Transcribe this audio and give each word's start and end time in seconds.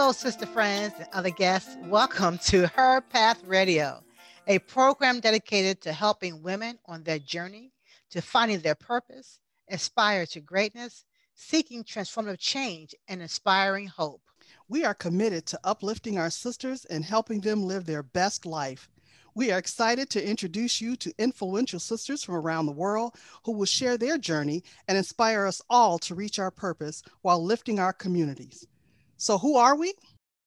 Hello, 0.00 0.12
sister 0.12 0.46
friends 0.46 0.94
and 0.96 1.08
other 1.12 1.28
guests. 1.28 1.76
Welcome 1.86 2.38
to 2.44 2.68
Her 2.68 3.00
Path 3.00 3.42
Radio, 3.44 4.00
a 4.46 4.60
program 4.60 5.18
dedicated 5.18 5.80
to 5.80 5.92
helping 5.92 6.40
women 6.40 6.78
on 6.86 7.02
their 7.02 7.18
journey 7.18 7.72
to 8.10 8.22
finding 8.22 8.60
their 8.60 8.76
purpose, 8.76 9.40
aspire 9.68 10.24
to 10.26 10.40
greatness, 10.40 11.04
seeking 11.34 11.82
transformative 11.82 12.38
change, 12.38 12.94
and 13.08 13.20
inspiring 13.20 13.88
hope. 13.88 14.22
We 14.68 14.84
are 14.84 14.94
committed 14.94 15.46
to 15.46 15.60
uplifting 15.64 16.16
our 16.16 16.30
sisters 16.30 16.84
and 16.84 17.04
helping 17.04 17.40
them 17.40 17.64
live 17.64 17.84
their 17.84 18.04
best 18.04 18.46
life. 18.46 18.88
We 19.34 19.50
are 19.50 19.58
excited 19.58 20.10
to 20.10 20.24
introduce 20.24 20.80
you 20.80 20.94
to 20.94 21.12
influential 21.18 21.80
sisters 21.80 22.22
from 22.22 22.36
around 22.36 22.66
the 22.66 22.72
world 22.72 23.16
who 23.44 23.50
will 23.50 23.66
share 23.66 23.98
their 23.98 24.16
journey 24.16 24.62
and 24.86 24.96
inspire 24.96 25.44
us 25.44 25.60
all 25.68 25.98
to 25.98 26.14
reach 26.14 26.38
our 26.38 26.52
purpose 26.52 27.02
while 27.22 27.44
lifting 27.44 27.80
our 27.80 27.92
communities. 27.92 28.64
So, 29.20 29.36
who 29.36 29.56
are 29.56 29.74
we? 29.74 29.94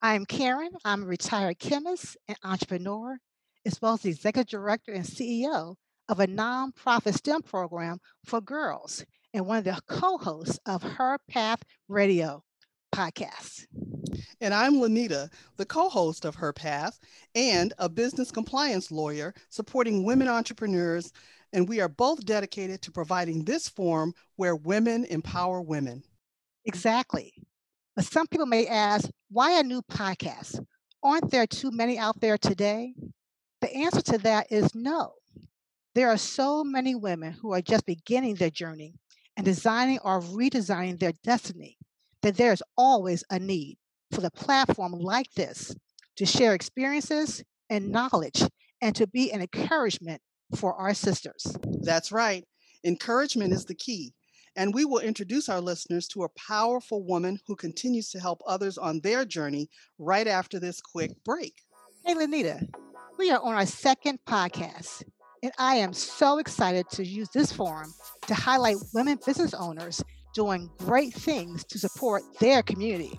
I'm 0.02 0.26
Karen. 0.26 0.72
I'm 0.86 1.04
a 1.04 1.06
retired 1.06 1.60
chemist 1.60 2.16
and 2.30 2.38
entrepreneur, 2.42 3.18
as 3.66 3.82
well 3.82 3.96
as 3.96 4.02
the 4.02 4.12
executive 4.12 4.50
director 4.50 4.94
and 4.94 5.04
CEO 5.04 5.76
of 6.08 6.22
a 6.22 6.28
nonprofit 6.28 7.16
STEM 7.16 7.42
program 7.42 8.00
for 8.24 8.40
girls 8.40 9.04
and 9.34 9.46
one 9.46 9.58
of 9.58 9.66
the 9.66 9.78
co 9.90 10.18
hosts 10.18 10.58
of 10.66 10.82
Her 10.84 11.18
Path 11.30 11.62
Radio 11.90 12.46
podcast. 12.96 13.66
And 14.40 14.54
I'm 14.54 14.80
Lanita, 14.80 15.30
the 15.58 15.66
co 15.66 15.90
host 15.90 16.24
of 16.24 16.36
Her 16.36 16.54
Path 16.54 16.98
and 17.36 17.74
a 17.78 17.90
business 17.90 18.32
compliance 18.32 18.90
lawyer 18.90 19.34
supporting 19.50 20.06
women 20.06 20.30
entrepreneurs. 20.30 21.12
And 21.52 21.68
we 21.68 21.82
are 21.82 21.90
both 21.90 22.26
dedicated 22.26 22.82
to 22.84 22.92
providing 22.92 23.44
this 23.44 23.68
forum 23.68 24.14
where 24.38 24.56
women 24.56 25.04
empower 25.10 25.62
women. 25.62 26.04
Exactly. 26.64 27.34
Some 28.02 28.28
people 28.28 28.46
may 28.46 28.68
ask, 28.68 29.10
why 29.30 29.60
a 29.60 29.64
new 29.64 29.82
podcast? 29.84 30.64
Aren't 31.04 31.32
there 31.32 31.48
too 31.48 31.72
many 31.72 31.98
out 31.98 32.20
there 32.20 32.38
today? 32.38 32.94
The 33.62 33.74
answer 33.74 34.02
to 34.02 34.18
that 34.20 34.52
is 34.52 34.74
no. 34.74 35.14
There 35.94 36.10
are 36.10 36.18
so 36.18 36.64
many 36.64 36.96
women 36.96 37.34
who 37.34 37.54
are 37.54 37.62
just 37.62 37.86
beginning 37.86 38.36
their 38.36 38.50
journey 38.50 38.96
and 39.38 39.46
designing 39.46 40.00
or 40.00 40.22
redesigning 40.22 41.00
their 41.00 41.14
destiny 41.24 41.78
that 42.22 42.38
there's 42.38 42.64
always 42.78 43.24
a 43.30 43.40
need 43.40 43.78
for 44.12 44.22
the 44.22 44.32
platform 44.32 44.94
like 44.94 45.32
this 45.36 45.76
to 46.18 46.26
share 46.26 46.54
experiences 46.54 47.44
and 47.70 47.90
knowledge 47.90 48.44
and 48.82 48.96
to 48.96 49.08
be 49.08 49.32
an 49.32 49.42
encouragement 49.42 50.22
for 50.56 50.74
our 50.76 50.94
sisters. 50.94 51.56
That's 51.82 52.12
right. 52.12 52.46
Encouragement 52.84 53.54
is 53.54 53.66
the 53.66 53.76
key. 53.76 54.14
And 54.56 54.74
we 54.74 54.84
will 54.84 55.00
introduce 55.00 55.48
our 55.48 55.62
listeners 55.62 56.08
to 56.10 56.24
a 56.24 56.30
powerful 56.30 57.04
woman 57.04 57.40
who 57.48 57.56
continues 57.56 58.10
to 58.10 58.20
help 58.20 58.42
others 58.46 58.78
on 58.78 59.00
their 59.00 59.24
journey 59.24 59.70
right 59.98 60.28
after 60.28 60.60
this 60.60 60.82
quick 60.82 61.12
break. 61.24 61.54
Hey, 62.06 62.16
Lanita, 62.16 62.68
we 63.18 63.32
are 63.32 63.40
on 63.40 63.56
our 63.56 63.66
second 63.66 64.20
podcast, 64.28 65.04
and 65.42 65.54
I 65.58 65.76
am 65.76 65.94
so 65.94 66.38
excited 66.40 66.90
to 66.92 67.06
use 67.06 67.30
this 67.30 67.52
forum 67.52 67.94
to 68.28 68.34
highlight 68.34 68.78
women 68.94 69.20
business 69.26 69.54
owners 69.54 70.04
doing 70.34 70.70
great 70.80 71.14
things 71.14 71.64
to 71.66 71.80
support 71.80 72.24
their 72.40 72.62
community. 72.62 73.18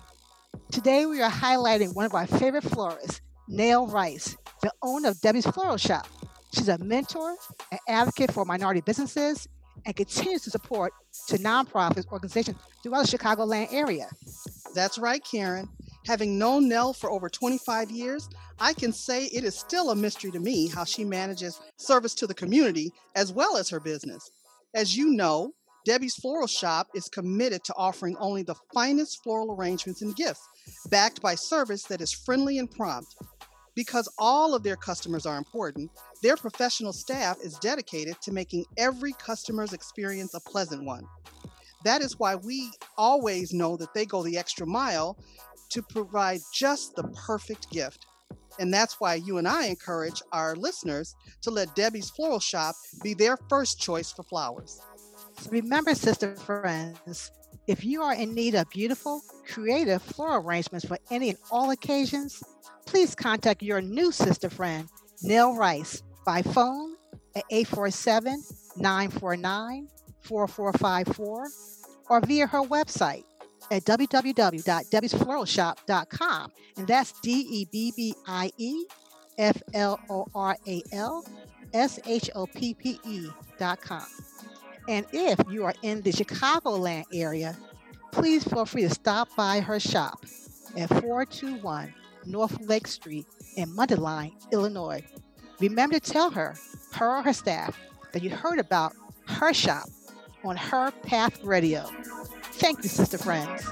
Today, 0.71 1.05
we 1.07 1.21
are 1.21 1.31
highlighting 1.31 1.95
one 1.95 2.05
of 2.05 2.13
our 2.13 2.27
favorite 2.27 2.63
florists, 2.63 3.21
Nell 3.47 3.87
Rice, 3.87 4.37
the 4.61 4.71
owner 4.83 5.09
of 5.09 5.21
Debbie's 5.21 5.47
Floral 5.47 5.77
Shop. 5.77 6.07
She's 6.53 6.69
a 6.69 6.77
mentor, 6.77 7.35
an 7.71 7.79
advocate 7.87 8.31
for 8.31 8.45
minority 8.45 8.81
businesses, 8.81 9.47
and 9.85 9.95
continues 9.95 10.43
to 10.43 10.51
support 10.51 10.93
to 11.27 11.37
nonprofits 11.37 12.11
organizations 12.11 12.57
throughout 12.81 13.05
the 13.05 13.17
Chicagoland 13.17 13.71
area. 13.71 14.07
That's 14.73 14.97
right, 14.97 15.23
Karen. 15.23 15.69
Having 16.05 16.37
known 16.37 16.67
Nell 16.67 16.91
for 16.91 17.09
over 17.09 17.29
25 17.29 17.89
years, 17.89 18.27
I 18.59 18.73
can 18.73 18.91
say 18.91 19.25
it 19.25 19.43
is 19.43 19.57
still 19.57 19.91
a 19.91 19.95
mystery 19.95 20.31
to 20.31 20.39
me 20.39 20.67
how 20.67 20.83
she 20.83 21.05
manages 21.05 21.59
service 21.77 22.13
to 22.15 22.27
the 22.27 22.33
community 22.33 22.91
as 23.15 23.31
well 23.31 23.57
as 23.57 23.69
her 23.69 23.79
business. 23.79 24.29
As 24.73 24.97
you 24.97 25.11
know, 25.11 25.53
Debbie's 25.85 26.15
Floral 26.15 26.47
Shop 26.47 26.87
is 26.95 27.09
committed 27.09 27.63
to 27.65 27.73
offering 27.75 28.15
only 28.17 28.43
the 28.43 28.55
finest 28.73 29.21
floral 29.23 29.53
arrangements 29.53 30.01
and 30.01 30.15
gifts, 30.15 30.47
backed 30.89 31.21
by 31.21 31.35
service 31.35 31.83
that 31.83 32.01
is 32.01 32.13
friendly 32.13 32.57
and 32.57 32.71
prompt. 32.71 33.15
Because 33.75 34.07
all 34.17 34.53
of 34.53 34.63
their 34.63 34.75
customers 34.75 35.25
are 35.25 35.37
important, 35.37 35.89
their 36.21 36.37
professional 36.37 36.93
staff 36.93 37.37
is 37.41 37.57
dedicated 37.59 38.21
to 38.21 38.31
making 38.31 38.65
every 38.77 39.13
customer's 39.13 39.73
experience 39.73 40.33
a 40.33 40.39
pleasant 40.39 40.83
one. 40.83 41.07
That 41.83 42.01
is 42.01 42.19
why 42.19 42.35
we 42.35 42.71
always 42.97 43.53
know 43.53 43.75
that 43.77 43.93
they 43.93 44.05
go 44.05 44.23
the 44.23 44.37
extra 44.37 44.65
mile 44.65 45.17
to 45.69 45.81
provide 45.81 46.39
just 46.53 46.95
the 46.95 47.03
perfect 47.25 47.69
gift. 47.71 48.05
And 48.59 48.71
that's 48.71 48.99
why 48.99 49.15
you 49.15 49.39
and 49.39 49.47
I 49.47 49.65
encourage 49.65 50.21
our 50.31 50.55
listeners 50.55 51.15
to 51.41 51.49
let 51.49 51.75
Debbie's 51.75 52.11
Floral 52.11 52.39
Shop 52.39 52.75
be 53.01 53.15
their 53.15 53.37
first 53.49 53.81
choice 53.81 54.11
for 54.11 54.23
flowers. 54.23 54.79
Remember, 55.49 55.95
sister 55.95 56.35
friends, 56.35 57.31
if 57.67 57.83
you 57.83 58.03
are 58.03 58.13
in 58.13 58.33
need 58.35 58.55
of 58.55 58.69
beautiful, 58.69 59.21
creative 59.47 60.01
floral 60.01 60.45
arrangements 60.45 60.85
for 60.85 60.99
any 61.09 61.29
and 61.29 61.39
all 61.51 61.71
occasions, 61.71 62.43
please 62.85 63.15
contact 63.15 63.61
your 63.61 63.81
new 63.81 64.11
sister 64.11 64.49
friend, 64.49 64.89
Nell 65.21 65.55
Rice, 65.55 66.03
by 66.25 66.41
phone 66.41 66.95
at 67.35 67.43
847 67.49 68.41
949 68.77 69.87
4454 70.21 71.47
or 72.09 72.21
via 72.21 72.47
her 72.47 72.61
website 72.61 73.23
at 73.71 73.83
www.debbiesfloralshop.com. 73.85 76.51
And 76.77 76.87
that's 76.87 77.13
D 77.21 77.31
E 77.31 77.67
B 77.71 77.93
B 77.95 78.15
I 78.27 78.51
E 78.57 78.85
F 79.37 79.61
L 79.73 79.99
O 80.09 80.27
R 80.33 80.57
A 80.67 80.81
L 80.91 81.23
S 81.73 81.99
H 82.05 82.29
O 82.35 82.45
P 82.45 82.73
P 82.73 82.99
E.com. 83.05 84.05
And 84.87 85.05
if 85.13 85.39
you 85.49 85.63
are 85.65 85.73
in 85.81 86.01
the 86.01 86.11
Chicagoland 86.11 87.05
area, 87.13 87.57
please 88.11 88.43
feel 88.43 88.65
free 88.65 88.81
to 88.83 88.89
stop 88.89 89.29
by 89.35 89.61
her 89.61 89.79
shop 89.79 90.25
at 90.75 90.89
421 90.89 91.93
North 92.25 92.59
Lake 92.61 92.87
Street 92.87 93.25
in 93.57 93.69
Mundelein, 93.75 94.33
Illinois. 94.51 95.03
Remember 95.59 95.99
to 95.99 96.11
tell 96.11 96.29
her, 96.31 96.55
her 96.93 97.17
or 97.17 97.23
her 97.23 97.33
staff, 97.33 97.79
that 98.11 98.23
you 98.23 98.29
heard 98.29 98.59
about 98.59 98.93
her 99.27 99.53
shop 99.53 99.87
on 100.43 100.57
Her 100.57 100.91
Path 100.91 101.43
Radio. 101.43 101.85
Thank 102.53 102.83
you, 102.83 102.89
sister 102.89 103.17
friends. 103.17 103.71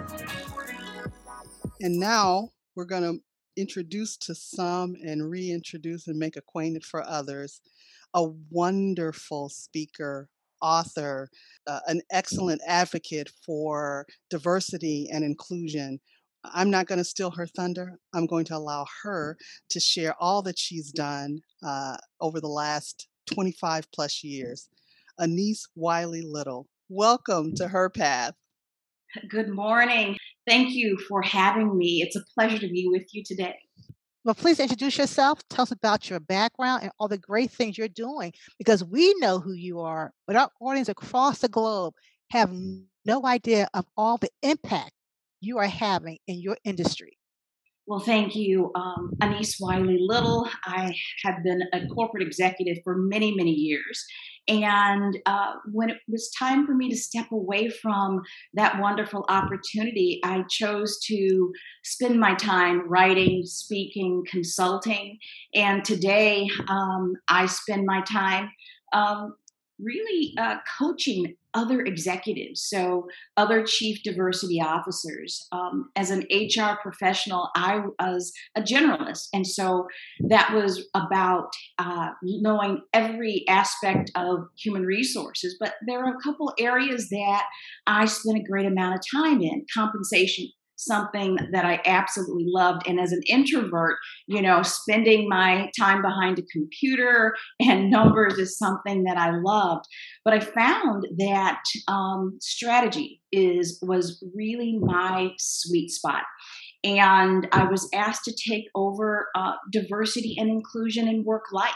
And 1.81 1.99
now 1.99 2.49
we're 2.75 2.85
going 2.85 3.03
to 3.03 3.19
introduce 3.57 4.17
to 4.17 4.35
some 4.35 4.95
and 5.03 5.29
reintroduce 5.29 6.07
and 6.07 6.17
make 6.17 6.37
acquainted 6.37 6.85
for 6.85 7.03
others 7.03 7.61
a 8.13 8.23
wonderful 8.49 9.49
speaker, 9.49 10.29
author, 10.61 11.29
uh, 11.67 11.79
an 11.87 12.01
excellent 12.11 12.61
advocate 12.67 13.29
for 13.45 14.05
diversity 14.29 15.09
and 15.11 15.23
inclusion. 15.23 15.99
I'm 16.43 16.71
not 16.71 16.87
going 16.87 16.97
to 16.97 17.03
steal 17.03 17.31
her 17.31 17.45
thunder. 17.45 17.99
I'm 18.13 18.25
going 18.25 18.45
to 18.45 18.55
allow 18.55 18.85
her 19.03 19.37
to 19.69 19.79
share 19.79 20.15
all 20.19 20.41
that 20.43 20.57
she's 20.57 20.91
done 20.91 21.41
uh, 21.63 21.97
over 22.19 22.41
the 22.41 22.47
last 22.47 23.07
25 23.31 23.91
plus 23.91 24.23
years. 24.23 24.67
Anise 25.19 25.67
Wiley 25.75 26.21
Little, 26.21 26.67
welcome 26.89 27.53
to 27.55 27.67
Her 27.67 27.89
Path. 27.89 28.33
Good 29.29 29.49
morning. 29.49 30.17
Thank 30.47 30.71
you 30.71 30.97
for 31.07 31.21
having 31.21 31.77
me. 31.77 32.01
It's 32.01 32.15
a 32.15 32.23
pleasure 32.33 32.57
to 32.57 32.67
be 32.67 32.87
with 32.87 33.13
you 33.13 33.23
today. 33.23 33.55
Well, 34.23 34.35
please 34.35 34.59
introduce 34.59 34.97
yourself. 34.97 35.41
Tell 35.49 35.63
us 35.63 35.71
about 35.71 36.09
your 36.09 36.19
background 36.19 36.83
and 36.83 36.91
all 36.99 37.07
the 37.07 37.17
great 37.17 37.51
things 37.51 37.77
you're 37.77 37.87
doing 37.87 38.33
because 38.57 38.83
we 38.83 39.13
know 39.19 39.39
who 39.39 39.53
you 39.53 39.79
are, 39.79 40.13
but 40.27 40.35
our 40.35 40.49
audience 40.59 40.89
across 40.89 41.39
the 41.39 41.49
globe 41.49 41.93
have 42.29 42.51
no 43.05 43.25
idea 43.25 43.67
of 43.73 43.85
all 43.97 44.17
the 44.17 44.29
impact 44.43 44.91
you 45.41 45.57
are 45.57 45.67
having 45.67 46.19
in 46.27 46.39
your 46.39 46.57
industry. 46.63 47.17
Well, 47.87 47.99
thank 47.99 48.35
you, 48.35 48.71
um, 48.75 49.11
Anise 49.21 49.57
Wiley 49.59 49.97
Little. 49.99 50.47
I 50.63 50.95
have 51.25 51.43
been 51.43 51.61
a 51.73 51.87
corporate 51.87 52.25
executive 52.25 52.77
for 52.83 52.95
many, 52.95 53.35
many 53.35 53.51
years. 53.51 54.05
And 54.47 55.17
uh, 55.25 55.53
when 55.71 55.89
it 55.89 55.97
was 56.07 56.31
time 56.37 56.65
for 56.65 56.73
me 56.73 56.89
to 56.89 56.95
step 56.95 57.31
away 57.31 57.69
from 57.69 58.21
that 58.53 58.79
wonderful 58.79 59.25
opportunity, 59.29 60.19
I 60.23 60.43
chose 60.49 60.99
to 61.07 61.51
spend 61.83 62.19
my 62.19 62.35
time 62.35 62.87
writing, 62.87 63.43
speaking, 63.45 64.23
consulting. 64.29 65.17
And 65.53 65.83
today 65.83 66.49
um, 66.69 67.13
I 67.29 67.45
spend 67.47 67.85
my 67.85 68.01
time 68.01 68.49
um, 68.93 69.35
really 69.81 70.33
uh, 70.37 70.57
coaching 70.77 71.35
other 71.53 71.81
executives, 71.81 72.61
so 72.61 73.07
other 73.35 73.63
chief 73.63 74.01
diversity 74.03 74.61
officers. 74.61 75.47
Um, 75.51 75.89
as 75.95 76.09
an 76.09 76.25
HR 76.31 76.77
professional, 76.81 77.49
I 77.55 77.81
was 77.99 78.31
a 78.55 78.61
generalist, 78.61 79.27
and 79.33 79.45
so 79.45 79.87
that 80.27 80.53
was 80.53 80.87
about 80.93 81.51
uh, 81.77 82.11
knowing 82.23 82.81
every 82.93 83.45
aspect 83.49 84.11
of 84.15 84.47
human 84.57 84.85
resources. 84.85 85.57
But 85.59 85.73
there 85.85 86.03
are 86.03 86.15
a 86.15 86.21
couple 86.23 86.53
areas 86.59 87.09
that 87.09 87.43
I 87.85 88.05
spent 88.05 88.37
a 88.37 88.49
great 88.49 88.65
amount 88.65 88.95
of 88.95 89.01
time 89.11 89.41
in 89.41 89.65
compensation, 89.73 90.47
something 90.81 91.37
that 91.51 91.65
I 91.65 91.79
absolutely 91.85 92.45
loved. 92.47 92.87
And 92.87 92.99
as 92.99 93.11
an 93.11 93.21
introvert, 93.27 93.97
you 94.27 94.41
know, 94.41 94.61
spending 94.63 95.29
my 95.29 95.69
time 95.79 96.01
behind 96.01 96.39
a 96.39 96.43
computer 96.51 97.35
and 97.59 97.89
numbers 97.89 98.37
is 98.37 98.57
something 98.57 99.03
that 99.03 99.17
I 99.17 99.31
loved. 99.43 99.85
But 100.25 100.33
I 100.33 100.39
found 100.39 101.07
that 101.17 101.63
um, 101.87 102.37
strategy 102.41 103.21
is 103.31 103.79
was 103.81 104.23
really 104.35 104.77
my 104.81 105.31
sweet 105.37 105.89
spot 105.89 106.23
and 106.83 107.47
I 107.51 107.65
was 107.65 107.87
asked 107.93 108.23
to 108.25 108.33
take 108.49 108.65
over 108.73 109.27
uh, 109.35 109.53
diversity 109.71 110.35
and 110.39 110.49
inclusion 110.49 111.07
in 111.07 111.23
work 111.23 111.45
life. 111.51 111.71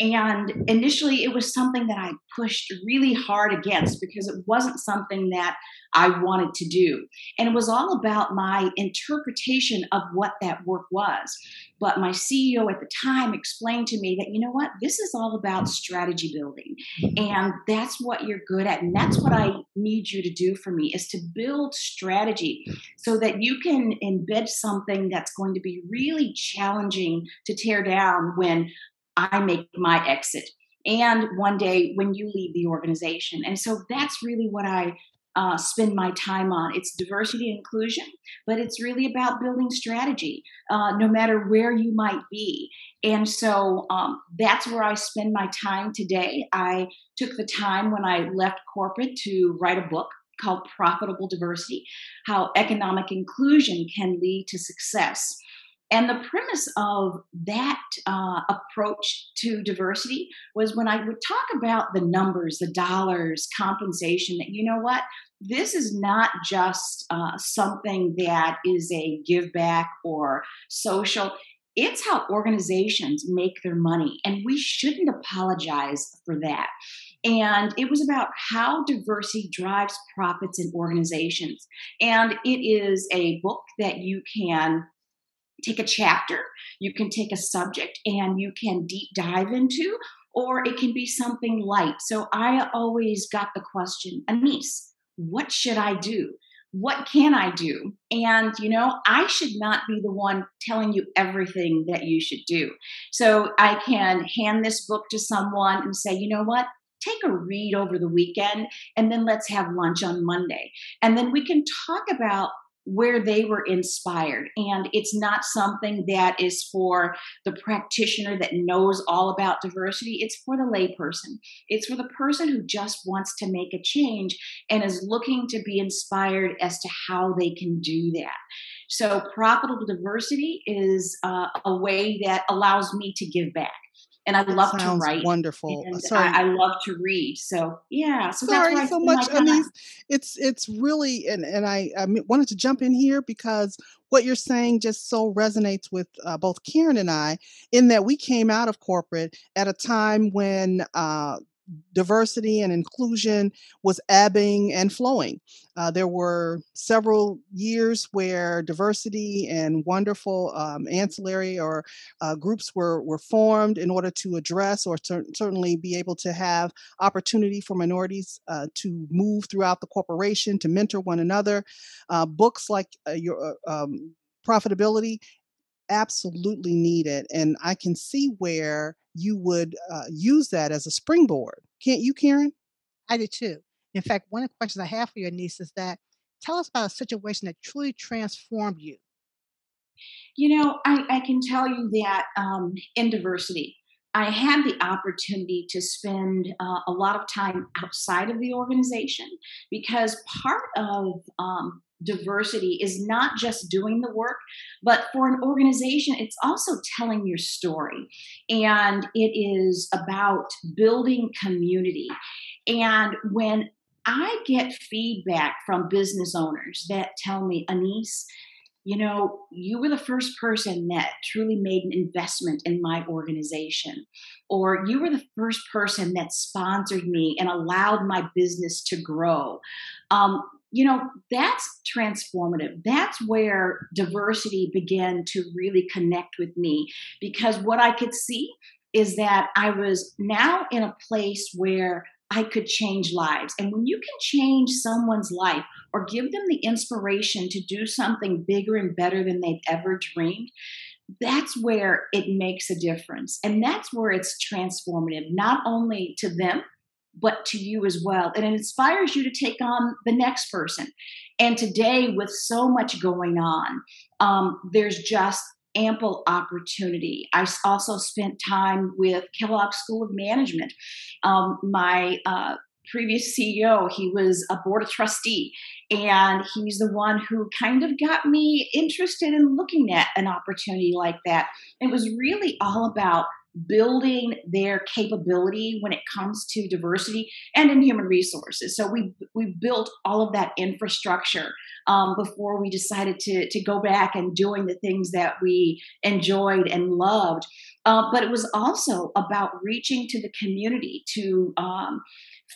And 0.00 0.64
initially, 0.68 1.24
it 1.24 1.34
was 1.34 1.52
something 1.52 1.88
that 1.88 1.98
I 1.98 2.12
pushed 2.36 2.72
really 2.86 3.14
hard 3.14 3.52
against 3.52 4.00
because 4.00 4.28
it 4.28 4.44
wasn't 4.46 4.78
something 4.78 5.30
that 5.30 5.56
I 5.92 6.20
wanted 6.22 6.54
to 6.54 6.68
do. 6.68 7.06
And 7.38 7.48
it 7.48 7.54
was 7.54 7.68
all 7.68 7.98
about 7.98 8.34
my 8.34 8.70
interpretation 8.76 9.82
of 9.90 10.02
what 10.14 10.32
that 10.40 10.64
work 10.64 10.86
was. 10.92 11.36
But 11.80 11.98
my 11.98 12.10
CEO 12.10 12.70
at 12.70 12.80
the 12.80 12.88
time 13.04 13.34
explained 13.34 13.88
to 13.88 14.00
me 14.00 14.16
that, 14.18 14.30
you 14.32 14.40
know 14.40 14.50
what, 14.50 14.70
this 14.80 14.98
is 14.98 15.12
all 15.14 15.36
about 15.36 15.68
strategy 15.68 16.32
building. 16.32 16.76
And 17.16 17.52
that's 17.66 17.96
what 18.00 18.24
you're 18.24 18.40
good 18.46 18.66
at. 18.66 18.82
And 18.82 18.94
that's 18.94 19.20
what 19.20 19.32
I 19.32 19.50
need 19.74 20.10
you 20.10 20.22
to 20.22 20.30
do 20.30 20.54
for 20.56 20.70
me 20.70 20.92
is 20.94 21.08
to 21.08 21.18
build 21.34 21.74
strategy 21.74 22.64
so 22.98 23.18
that 23.18 23.42
you 23.42 23.58
can 23.60 23.94
embed 24.02 24.48
something 24.48 25.08
that's 25.08 25.32
going 25.32 25.54
to 25.54 25.60
be 25.60 25.82
really 25.90 26.32
challenging 26.34 27.26
to 27.46 27.54
tear 27.54 27.82
down 27.82 28.34
when 28.36 28.70
I 29.18 29.40
make 29.40 29.68
my 29.76 30.06
exit 30.06 30.48
and 30.86 31.36
one 31.36 31.58
day 31.58 31.92
when 31.96 32.14
you 32.14 32.30
leave 32.34 32.54
the 32.54 32.66
organization. 32.66 33.42
And 33.44 33.58
so 33.58 33.82
that's 33.90 34.22
really 34.22 34.48
what 34.50 34.64
I 34.64 34.96
uh, 35.36 35.56
spend 35.56 35.94
my 35.94 36.10
time 36.12 36.52
on. 36.52 36.74
It's 36.74 36.96
diversity 36.96 37.50
and 37.50 37.58
inclusion, 37.58 38.06
but 38.46 38.58
it's 38.58 38.82
really 38.82 39.06
about 39.06 39.40
building 39.40 39.70
strategy, 39.70 40.42
uh, 40.70 40.96
no 40.96 41.06
matter 41.06 41.46
where 41.48 41.70
you 41.70 41.94
might 41.94 42.22
be. 42.30 42.70
And 43.04 43.28
so 43.28 43.86
um, 43.90 44.20
that's 44.38 44.66
where 44.66 44.82
I 44.82 44.94
spend 44.94 45.32
my 45.32 45.48
time 45.48 45.92
today. 45.94 46.48
I 46.52 46.88
took 47.16 47.36
the 47.36 47.46
time 47.46 47.92
when 47.92 48.04
I 48.04 48.30
left 48.34 48.60
corporate 48.72 49.14
to 49.24 49.56
write 49.60 49.78
a 49.78 49.88
book 49.88 50.08
called 50.40 50.66
Profitable 50.76 51.28
Diversity 51.28 51.84
How 52.26 52.50
Economic 52.56 53.12
Inclusion 53.12 53.86
Can 53.94 54.18
Lead 54.20 54.46
to 54.48 54.58
Success. 54.58 55.36
And 55.90 56.08
the 56.08 56.22
premise 56.28 56.70
of 56.76 57.20
that 57.46 57.80
uh, 58.06 58.40
approach 58.48 59.30
to 59.38 59.62
diversity 59.62 60.28
was 60.54 60.76
when 60.76 60.86
I 60.86 60.96
would 61.04 61.16
talk 61.26 61.46
about 61.56 61.94
the 61.94 62.02
numbers, 62.02 62.58
the 62.58 62.70
dollars, 62.70 63.48
compensation, 63.56 64.36
that 64.38 64.50
you 64.50 64.64
know 64.64 64.80
what? 64.80 65.02
This 65.40 65.74
is 65.74 65.98
not 65.98 66.30
just 66.44 67.06
uh, 67.10 67.38
something 67.38 68.14
that 68.18 68.58
is 68.66 68.92
a 68.92 69.20
give 69.26 69.52
back 69.52 69.88
or 70.04 70.42
social. 70.68 71.32
It's 71.74 72.04
how 72.04 72.26
organizations 72.28 73.24
make 73.28 73.54
their 73.62 73.76
money, 73.76 74.18
and 74.24 74.42
we 74.44 74.58
shouldn't 74.58 75.08
apologize 75.08 76.04
for 76.26 76.38
that. 76.40 76.66
And 77.24 77.72
it 77.78 77.88
was 77.88 78.02
about 78.02 78.28
how 78.50 78.84
diversity 78.84 79.48
drives 79.52 79.96
profits 80.14 80.58
in 80.58 80.72
organizations. 80.74 81.66
And 82.00 82.34
it 82.44 82.58
is 82.58 83.08
a 83.12 83.40
book 83.42 83.62
that 83.78 83.98
you 83.98 84.22
can 84.36 84.84
take 85.64 85.78
a 85.78 85.84
chapter, 85.84 86.40
you 86.80 86.92
can 86.94 87.10
take 87.10 87.32
a 87.32 87.36
subject 87.36 87.98
and 88.06 88.40
you 88.40 88.52
can 88.58 88.86
deep 88.86 89.08
dive 89.14 89.52
into, 89.52 89.98
or 90.34 90.66
it 90.66 90.76
can 90.76 90.92
be 90.92 91.06
something 91.06 91.60
light. 91.64 91.96
So 92.00 92.26
I 92.32 92.68
always 92.72 93.28
got 93.30 93.48
the 93.54 93.62
question, 93.72 94.24
Anise, 94.28 94.92
what 95.16 95.50
should 95.50 95.76
I 95.76 95.94
do? 95.94 96.34
What 96.70 97.08
can 97.10 97.34
I 97.34 97.50
do? 97.50 97.94
And, 98.10 98.52
you 98.58 98.68
know, 98.68 99.00
I 99.06 99.26
should 99.26 99.52
not 99.54 99.80
be 99.88 100.00
the 100.02 100.12
one 100.12 100.44
telling 100.60 100.92
you 100.92 101.06
everything 101.16 101.86
that 101.88 102.04
you 102.04 102.20
should 102.20 102.44
do. 102.46 102.72
So 103.10 103.50
I 103.58 103.80
can 103.86 104.24
hand 104.24 104.64
this 104.64 104.84
book 104.86 105.04
to 105.10 105.18
someone 105.18 105.82
and 105.82 105.96
say, 105.96 106.12
you 106.12 106.28
know 106.28 106.44
what? 106.44 106.66
Take 107.00 107.18
a 107.24 107.32
read 107.32 107.74
over 107.74 107.98
the 107.98 108.08
weekend 108.08 108.66
and 108.96 109.10
then 109.10 109.24
let's 109.24 109.48
have 109.48 109.72
lunch 109.72 110.02
on 110.02 110.26
Monday. 110.26 110.70
And 111.00 111.16
then 111.16 111.32
we 111.32 111.44
can 111.44 111.64
talk 111.86 112.04
about 112.14 112.50
where 112.94 113.22
they 113.22 113.44
were 113.44 113.64
inspired. 113.66 114.48
And 114.56 114.88
it's 114.92 115.14
not 115.14 115.44
something 115.44 116.04
that 116.08 116.40
is 116.40 116.68
for 116.72 117.14
the 117.44 117.52
practitioner 117.52 118.38
that 118.38 118.52
knows 118.52 119.04
all 119.06 119.30
about 119.30 119.60
diversity. 119.60 120.18
It's 120.20 120.36
for 120.44 120.56
the 120.56 120.62
layperson. 120.62 121.38
It's 121.68 121.86
for 121.86 121.96
the 121.96 122.08
person 122.16 122.48
who 122.48 122.62
just 122.64 123.00
wants 123.06 123.34
to 123.38 123.50
make 123.50 123.74
a 123.74 123.82
change 123.82 124.36
and 124.70 124.82
is 124.82 125.06
looking 125.06 125.46
to 125.48 125.62
be 125.64 125.78
inspired 125.78 126.52
as 126.60 126.78
to 126.80 126.88
how 127.08 127.34
they 127.38 127.50
can 127.50 127.80
do 127.80 128.10
that. 128.14 128.36
So, 128.90 129.22
profitable 129.34 129.84
diversity 129.86 130.62
is 130.66 131.18
uh, 131.22 131.48
a 131.64 131.76
way 131.76 132.20
that 132.24 132.44
allows 132.48 132.94
me 132.94 133.12
to 133.16 133.26
give 133.26 133.52
back 133.52 133.72
and 134.28 134.36
I 134.36 134.42
love 134.42 134.78
to 134.78 134.90
write. 134.96 135.24
Wonderful. 135.24 135.86
Sorry. 136.00 136.28
I, 136.28 136.42
I, 136.42 136.44
love 136.44 136.76
to 136.84 136.98
read. 137.00 137.36
So 137.36 137.80
yeah. 137.88 138.30
So 138.30 138.46
Sorry 138.46 138.86
so 138.86 139.00
much, 139.00 139.26
Anise. 139.30 139.70
It's 140.10 140.36
it's 140.36 140.68
really 140.68 141.26
and 141.28 141.44
and 141.44 141.66
I, 141.66 141.90
I 141.98 142.06
wanted 142.26 142.46
to 142.48 142.56
jump 142.56 142.82
in 142.82 142.92
here 142.92 143.22
because 143.22 143.78
what 144.10 144.24
you're 144.24 144.34
saying 144.34 144.80
just 144.80 145.08
so 145.08 145.32
resonates 145.32 145.90
with 145.90 146.08
uh, 146.24 146.36
both 146.36 146.62
Karen 146.62 146.98
and 146.98 147.10
I 147.10 147.38
in 147.72 147.88
that 147.88 148.04
we 148.04 148.18
came 148.18 148.50
out 148.50 148.68
of 148.68 148.80
corporate 148.80 149.34
at 149.56 149.66
a 149.66 149.72
time 149.72 150.30
when 150.30 150.84
uh, 150.92 151.38
diversity 151.92 152.60
and 152.60 152.72
inclusion 152.72 153.52
was 153.82 154.00
ebbing 154.08 154.72
and 154.72 154.92
flowing. 154.92 155.40
Uh, 155.76 155.90
there 155.90 156.08
were 156.08 156.60
several 156.74 157.38
years 157.52 158.08
where 158.12 158.62
diversity 158.62 159.48
and 159.48 159.84
wonderful 159.86 160.52
um, 160.56 160.88
ancillary 160.88 161.58
or 161.58 161.84
uh, 162.20 162.34
groups 162.34 162.74
were, 162.74 163.02
were 163.02 163.18
formed 163.18 163.78
in 163.78 163.90
order 163.90 164.10
to 164.10 164.36
address 164.36 164.86
or 164.86 164.96
certainly 165.34 165.76
be 165.76 165.96
able 165.96 166.16
to 166.16 166.32
have 166.32 166.72
opportunity 167.00 167.60
for 167.60 167.74
minorities 167.74 168.40
uh, 168.48 168.66
to 168.74 169.06
move 169.10 169.44
throughout 169.48 169.80
the 169.80 169.86
corporation, 169.86 170.58
to 170.58 170.68
mentor 170.68 171.00
one 171.00 171.20
another. 171.20 171.64
Uh, 172.08 172.26
books 172.26 172.68
like 172.70 172.88
uh, 173.06 173.12
your 173.12 173.56
uh, 173.66 173.82
um, 173.84 174.14
profitability 174.46 175.18
absolutely 175.90 176.74
needed. 176.74 177.26
And 177.32 177.56
I 177.62 177.74
can 177.74 177.94
see 177.96 178.32
where 178.38 178.96
you 179.18 179.36
would 179.36 179.74
uh, 179.90 180.04
use 180.10 180.48
that 180.48 180.72
as 180.72 180.86
a 180.86 180.90
springboard. 180.90 181.60
Can't 181.84 182.00
you, 182.00 182.14
Karen? 182.14 182.52
I 183.08 183.16
do 183.16 183.26
too. 183.26 183.58
In 183.94 184.02
fact, 184.02 184.26
one 184.30 184.42
of 184.42 184.50
the 184.50 184.54
questions 184.58 184.82
I 184.82 184.86
have 184.86 185.10
for 185.10 185.18
you 185.18 185.26
Anise 185.26 185.60
is 185.60 185.72
that 185.76 185.98
tell 186.42 186.56
us 186.56 186.68
about 186.68 186.86
a 186.86 186.90
situation 186.90 187.46
that 187.46 187.56
truly 187.62 187.92
transformed 187.92 188.80
you. 188.80 188.96
You 190.36 190.56
know, 190.56 190.78
I, 190.84 191.04
I 191.10 191.20
can 191.20 191.40
tell 191.40 191.66
you 191.66 191.90
that 192.02 192.26
um, 192.36 192.74
in 192.94 193.10
diversity, 193.10 193.76
I 194.14 194.30
had 194.30 194.64
the 194.64 194.80
opportunity 194.82 195.66
to 195.70 195.80
spend 195.80 196.48
uh, 196.60 196.80
a 196.86 196.92
lot 196.92 197.16
of 197.16 197.26
time 197.32 197.66
outside 197.82 198.30
of 198.30 198.40
the 198.40 198.54
organization 198.54 199.28
because 199.70 200.16
part 200.42 200.62
of 200.76 201.20
um, 201.38 201.82
diversity 202.02 202.78
is 202.80 203.06
not 203.06 203.36
just 203.36 203.70
doing 203.70 204.00
the 204.00 204.12
work, 204.14 204.36
but 204.82 205.06
for 205.12 205.28
an 205.28 205.40
organization, 205.42 206.14
it's 206.18 206.36
also 206.42 206.72
telling 206.96 207.26
your 207.26 207.38
story. 207.38 208.08
And 208.48 209.06
it 209.14 209.32
is 209.38 209.88
about 209.92 210.46
building 210.76 211.30
community. 211.42 212.08
And 212.66 213.16
when 213.32 213.70
I 214.06 214.42
get 214.46 214.72
feedback 214.72 215.56
from 215.66 215.88
business 215.88 216.34
owners 216.34 216.86
that 216.88 217.10
tell 217.22 217.46
me, 217.46 217.66
Anise, 217.68 218.26
you 218.84 218.96
know, 218.96 219.40
you 219.52 219.78
were 219.78 219.90
the 219.90 219.98
first 219.98 220.38
person 220.40 220.88
that 220.88 221.10
truly 221.22 221.56
made 221.56 221.82
an 221.82 221.92
investment 221.92 222.62
in 222.64 222.80
my 222.80 223.04
organization, 223.06 224.06
or 224.48 224.86
you 224.86 225.02
were 225.02 225.10
the 225.10 225.24
first 225.36 225.60
person 225.70 226.14
that 226.14 226.32
sponsored 226.32 227.06
me 227.06 227.36
and 227.38 227.50
allowed 227.50 228.06
my 228.06 228.26
business 228.34 228.82
to 228.84 228.96
grow. 229.02 229.58
Um, 230.10 230.42
you 230.70 230.84
know, 230.84 231.00
that's 231.30 231.80
transformative. 231.96 232.82
That's 232.84 233.18
where 233.26 233.88
diversity 233.94 234.70
began 234.72 235.24
to 235.28 235.44
really 235.54 235.88
connect 235.92 236.36
with 236.38 236.56
me 236.56 236.88
because 237.20 237.58
what 237.58 237.80
I 237.80 237.92
could 237.92 238.14
see 238.14 238.50
is 238.92 239.16
that 239.16 239.48
I 239.56 239.70
was 239.70 240.14
now 240.18 240.66
in 240.70 240.82
a 240.82 240.96
place 241.08 241.50
where 241.56 242.04
I 242.30 242.42
could 242.42 242.66
change 242.66 243.12
lives. 243.12 243.54
And 243.58 243.72
when 243.72 243.86
you 243.86 243.96
can 243.96 244.18
change 244.20 244.70
someone's 244.70 245.30
life 245.30 245.64
or 245.92 246.04
give 246.04 246.30
them 246.30 246.42
the 246.48 246.58
inspiration 246.58 247.48
to 247.48 247.60
do 247.60 247.86
something 247.86 248.44
bigger 248.46 248.76
and 248.76 248.94
better 248.94 249.24
than 249.24 249.40
they've 249.40 249.60
ever 249.68 249.98
dreamed, 250.14 250.50
that's 251.20 251.60
where 251.62 252.04
it 252.12 252.26
makes 252.28 252.68
a 252.68 252.78
difference. 252.78 253.38
And 253.42 253.62
that's 253.62 253.94
where 253.94 254.10
it's 254.10 254.36
transformative, 254.52 255.28
not 255.30 255.62
only 255.64 256.14
to 256.18 256.28
them, 256.28 256.62
but 257.20 257.44
to 257.46 257.58
you 257.58 257.84
as 257.84 258.02
well. 258.04 258.32
And 258.34 258.44
it 258.44 258.52
inspires 258.52 259.16
you 259.16 259.22
to 259.24 259.30
take 259.30 259.60
on 259.60 259.94
the 260.04 260.12
next 260.12 260.50
person. 260.50 260.88
And 261.38 261.56
today, 261.56 262.08
with 262.08 262.30
so 262.30 262.68
much 262.68 263.00
going 263.00 263.38
on, 263.38 263.82
um, 264.20 264.60
there's 264.72 264.98
just 264.98 265.42
ample 265.76 266.22
opportunity. 266.26 267.28
I 267.32 267.46
also 267.64 267.98
spent 267.98 268.40
time 268.48 268.92
with 268.96 269.24
Kellogg 269.38 269.72
School 269.72 270.02
of 270.02 270.10
Management. 270.12 270.72
Um, 271.22 271.58
my 271.62 272.18
uh, 272.26 272.56
previous 272.90 273.38
CEO, 273.38 273.90
he 273.90 274.10
was 274.14 274.46
a 274.50 274.56
board 274.64 274.82
of 274.82 274.90
trustee. 274.90 275.52
And 275.90 276.44
he's 276.54 276.78
the 276.78 276.92
one 276.92 277.20
who 277.28 277.48
kind 277.58 277.82
of 277.82 277.92
got 277.98 278.26
me 278.26 278.68
interested 278.74 279.32
in 279.32 279.56
looking 279.56 279.92
at 279.92 280.08
an 280.16 280.26
opportunity 280.26 280.92
like 280.94 281.18
that. 281.26 281.48
It 281.80 281.90
was 281.90 282.08
really 282.18 282.56
all 282.60 282.86
about 282.86 283.26
building 283.66 284.34
their 284.46 284.80
capability 284.80 285.78
when 285.80 285.92
it 285.92 286.00
comes 286.16 286.46
to 286.46 286.68
diversity 286.68 287.30
and 287.54 287.70
in 287.70 287.82
human 287.82 288.06
resources. 288.06 288.76
So 288.76 288.86
we 288.86 289.14
we 289.34 289.54
built 289.60 289.90
all 290.04 290.26
of 290.26 290.32
that 290.32 290.52
infrastructure 290.56 291.52
um, 291.88 292.14
before 292.16 292.60
we 292.60 292.70
decided 292.70 293.18
to 293.20 293.48
to 293.48 293.62
go 293.62 293.80
back 293.80 294.14
and 294.14 294.34
doing 294.34 294.66
the 294.66 294.76
things 294.76 295.10
that 295.10 295.34
we 295.42 295.82
enjoyed 296.02 296.68
and 296.68 296.92
loved. 296.92 297.44
Uh, 297.84 298.10
but 298.12 298.22
it 298.22 298.30
was 298.30 298.48
also 298.52 299.10
about 299.16 299.50
reaching 299.62 300.06
to 300.08 300.20
the 300.20 300.30
community 300.38 301.02
to 301.14 301.54
um, 301.56 302.02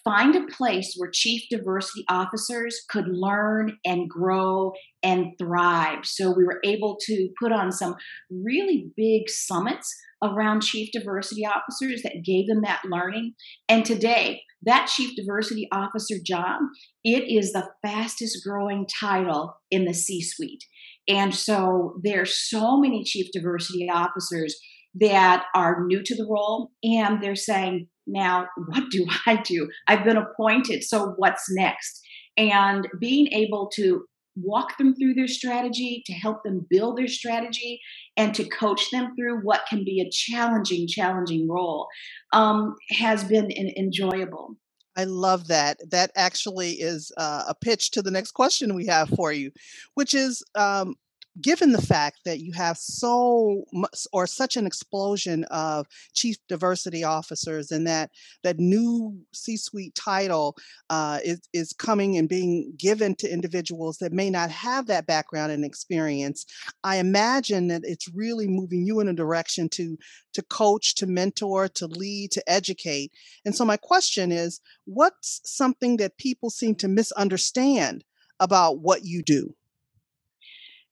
find 0.04 0.36
a 0.36 0.46
place 0.52 0.94
where 0.96 1.10
chief 1.10 1.42
diversity 1.50 2.04
officers 2.10 2.84
could 2.90 3.06
learn 3.08 3.78
and 3.84 4.10
grow 4.10 4.72
and 5.02 5.32
thrive. 5.38 6.04
So 6.04 6.32
we 6.32 6.44
were 6.44 6.60
able 6.64 6.98
to 7.06 7.28
put 7.40 7.50
on 7.50 7.72
some 7.72 7.94
really 8.30 8.90
big 8.96 9.28
summits 9.28 9.94
around 10.22 10.62
chief 10.62 10.90
diversity 10.92 11.46
officers 11.46 12.02
that 12.02 12.24
gave 12.24 12.46
them 12.46 12.62
that 12.62 12.82
learning. 12.84 13.34
And 13.68 13.84
today, 13.84 14.42
that 14.64 14.86
chief 14.86 15.16
diversity 15.16 15.68
officer 15.72 16.16
job, 16.24 16.60
it 17.04 17.24
is 17.28 17.52
the 17.52 17.68
fastest 17.82 18.44
growing 18.46 18.86
title 18.86 19.54
in 19.70 19.84
the 19.84 19.94
C-suite. 19.94 20.64
And 21.08 21.34
so 21.34 22.00
there's 22.02 22.48
so 22.48 22.78
many 22.78 23.02
chief 23.04 23.26
diversity 23.32 23.88
officers 23.90 24.56
that 25.00 25.44
are 25.54 25.84
new 25.84 26.02
to 26.04 26.14
the 26.14 26.26
role 26.28 26.70
and 26.84 27.22
they're 27.22 27.34
saying, 27.34 27.88
now 28.06 28.46
what 28.68 28.84
do 28.90 29.06
I 29.26 29.36
do? 29.36 29.68
I've 29.88 30.04
been 30.04 30.16
appointed, 30.16 30.84
so 30.84 31.14
what's 31.16 31.46
next? 31.50 32.00
And 32.36 32.88
being 32.98 33.28
able 33.32 33.68
to 33.74 34.04
walk 34.36 34.78
them 34.78 34.94
through 34.94 35.14
their 35.14 35.28
strategy, 35.28 36.02
to 36.06 36.12
help 36.12 36.42
them 36.44 36.66
build 36.70 36.98
their 36.98 37.08
strategy, 37.08 37.80
and 38.16 38.34
to 38.34 38.44
coach 38.44 38.90
them 38.90 39.14
through 39.16 39.40
what 39.40 39.62
can 39.68 39.84
be 39.84 40.00
a 40.00 40.10
challenging, 40.10 40.86
challenging 40.86 41.48
role 41.48 41.86
um, 42.32 42.74
has 42.90 43.24
been 43.24 43.50
enjoyable. 43.50 44.56
I 44.96 45.04
love 45.04 45.48
that. 45.48 45.78
That 45.90 46.10
actually 46.16 46.72
is 46.72 47.12
uh, 47.16 47.44
a 47.48 47.54
pitch 47.54 47.92
to 47.92 48.02
the 48.02 48.10
next 48.10 48.32
question 48.32 48.74
we 48.74 48.86
have 48.86 49.08
for 49.10 49.32
you, 49.32 49.50
which 49.94 50.14
is 50.14 50.42
um, 50.54 50.94
given 51.40 51.72
the 51.72 51.82
fact 51.82 52.18
that 52.24 52.40
you 52.40 52.52
have 52.52 52.76
so 52.76 53.64
much 53.72 54.06
or 54.12 54.26
such 54.26 54.56
an 54.56 54.66
explosion 54.66 55.44
of 55.44 55.86
chief 56.12 56.36
diversity 56.48 57.04
officers 57.04 57.70
and 57.70 57.86
that 57.86 58.10
that 58.42 58.58
new 58.58 59.16
c-suite 59.32 59.94
title 59.94 60.56
uh, 60.90 61.18
is, 61.24 61.40
is 61.52 61.72
coming 61.72 62.16
and 62.16 62.28
being 62.28 62.72
given 62.76 63.14
to 63.14 63.32
individuals 63.32 63.98
that 63.98 64.12
may 64.12 64.28
not 64.28 64.50
have 64.50 64.86
that 64.86 65.06
background 65.06 65.50
and 65.52 65.64
experience 65.64 66.44
i 66.84 66.96
imagine 66.96 67.68
that 67.68 67.82
it's 67.84 68.08
really 68.14 68.46
moving 68.46 68.84
you 68.84 69.00
in 69.00 69.08
a 69.08 69.14
direction 69.14 69.68
to 69.68 69.96
to 70.32 70.42
coach 70.42 70.94
to 70.96 71.06
mentor 71.06 71.68
to 71.68 71.86
lead 71.86 72.30
to 72.32 72.50
educate. 72.50 73.12
And 73.44 73.54
so 73.54 73.64
my 73.64 73.76
question 73.76 74.32
is 74.32 74.60
what's 74.84 75.40
something 75.44 75.96
that 75.98 76.18
people 76.18 76.50
seem 76.50 76.74
to 76.76 76.88
misunderstand 76.88 78.04
about 78.40 78.80
what 78.80 79.04
you 79.04 79.22
do 79.22 79.54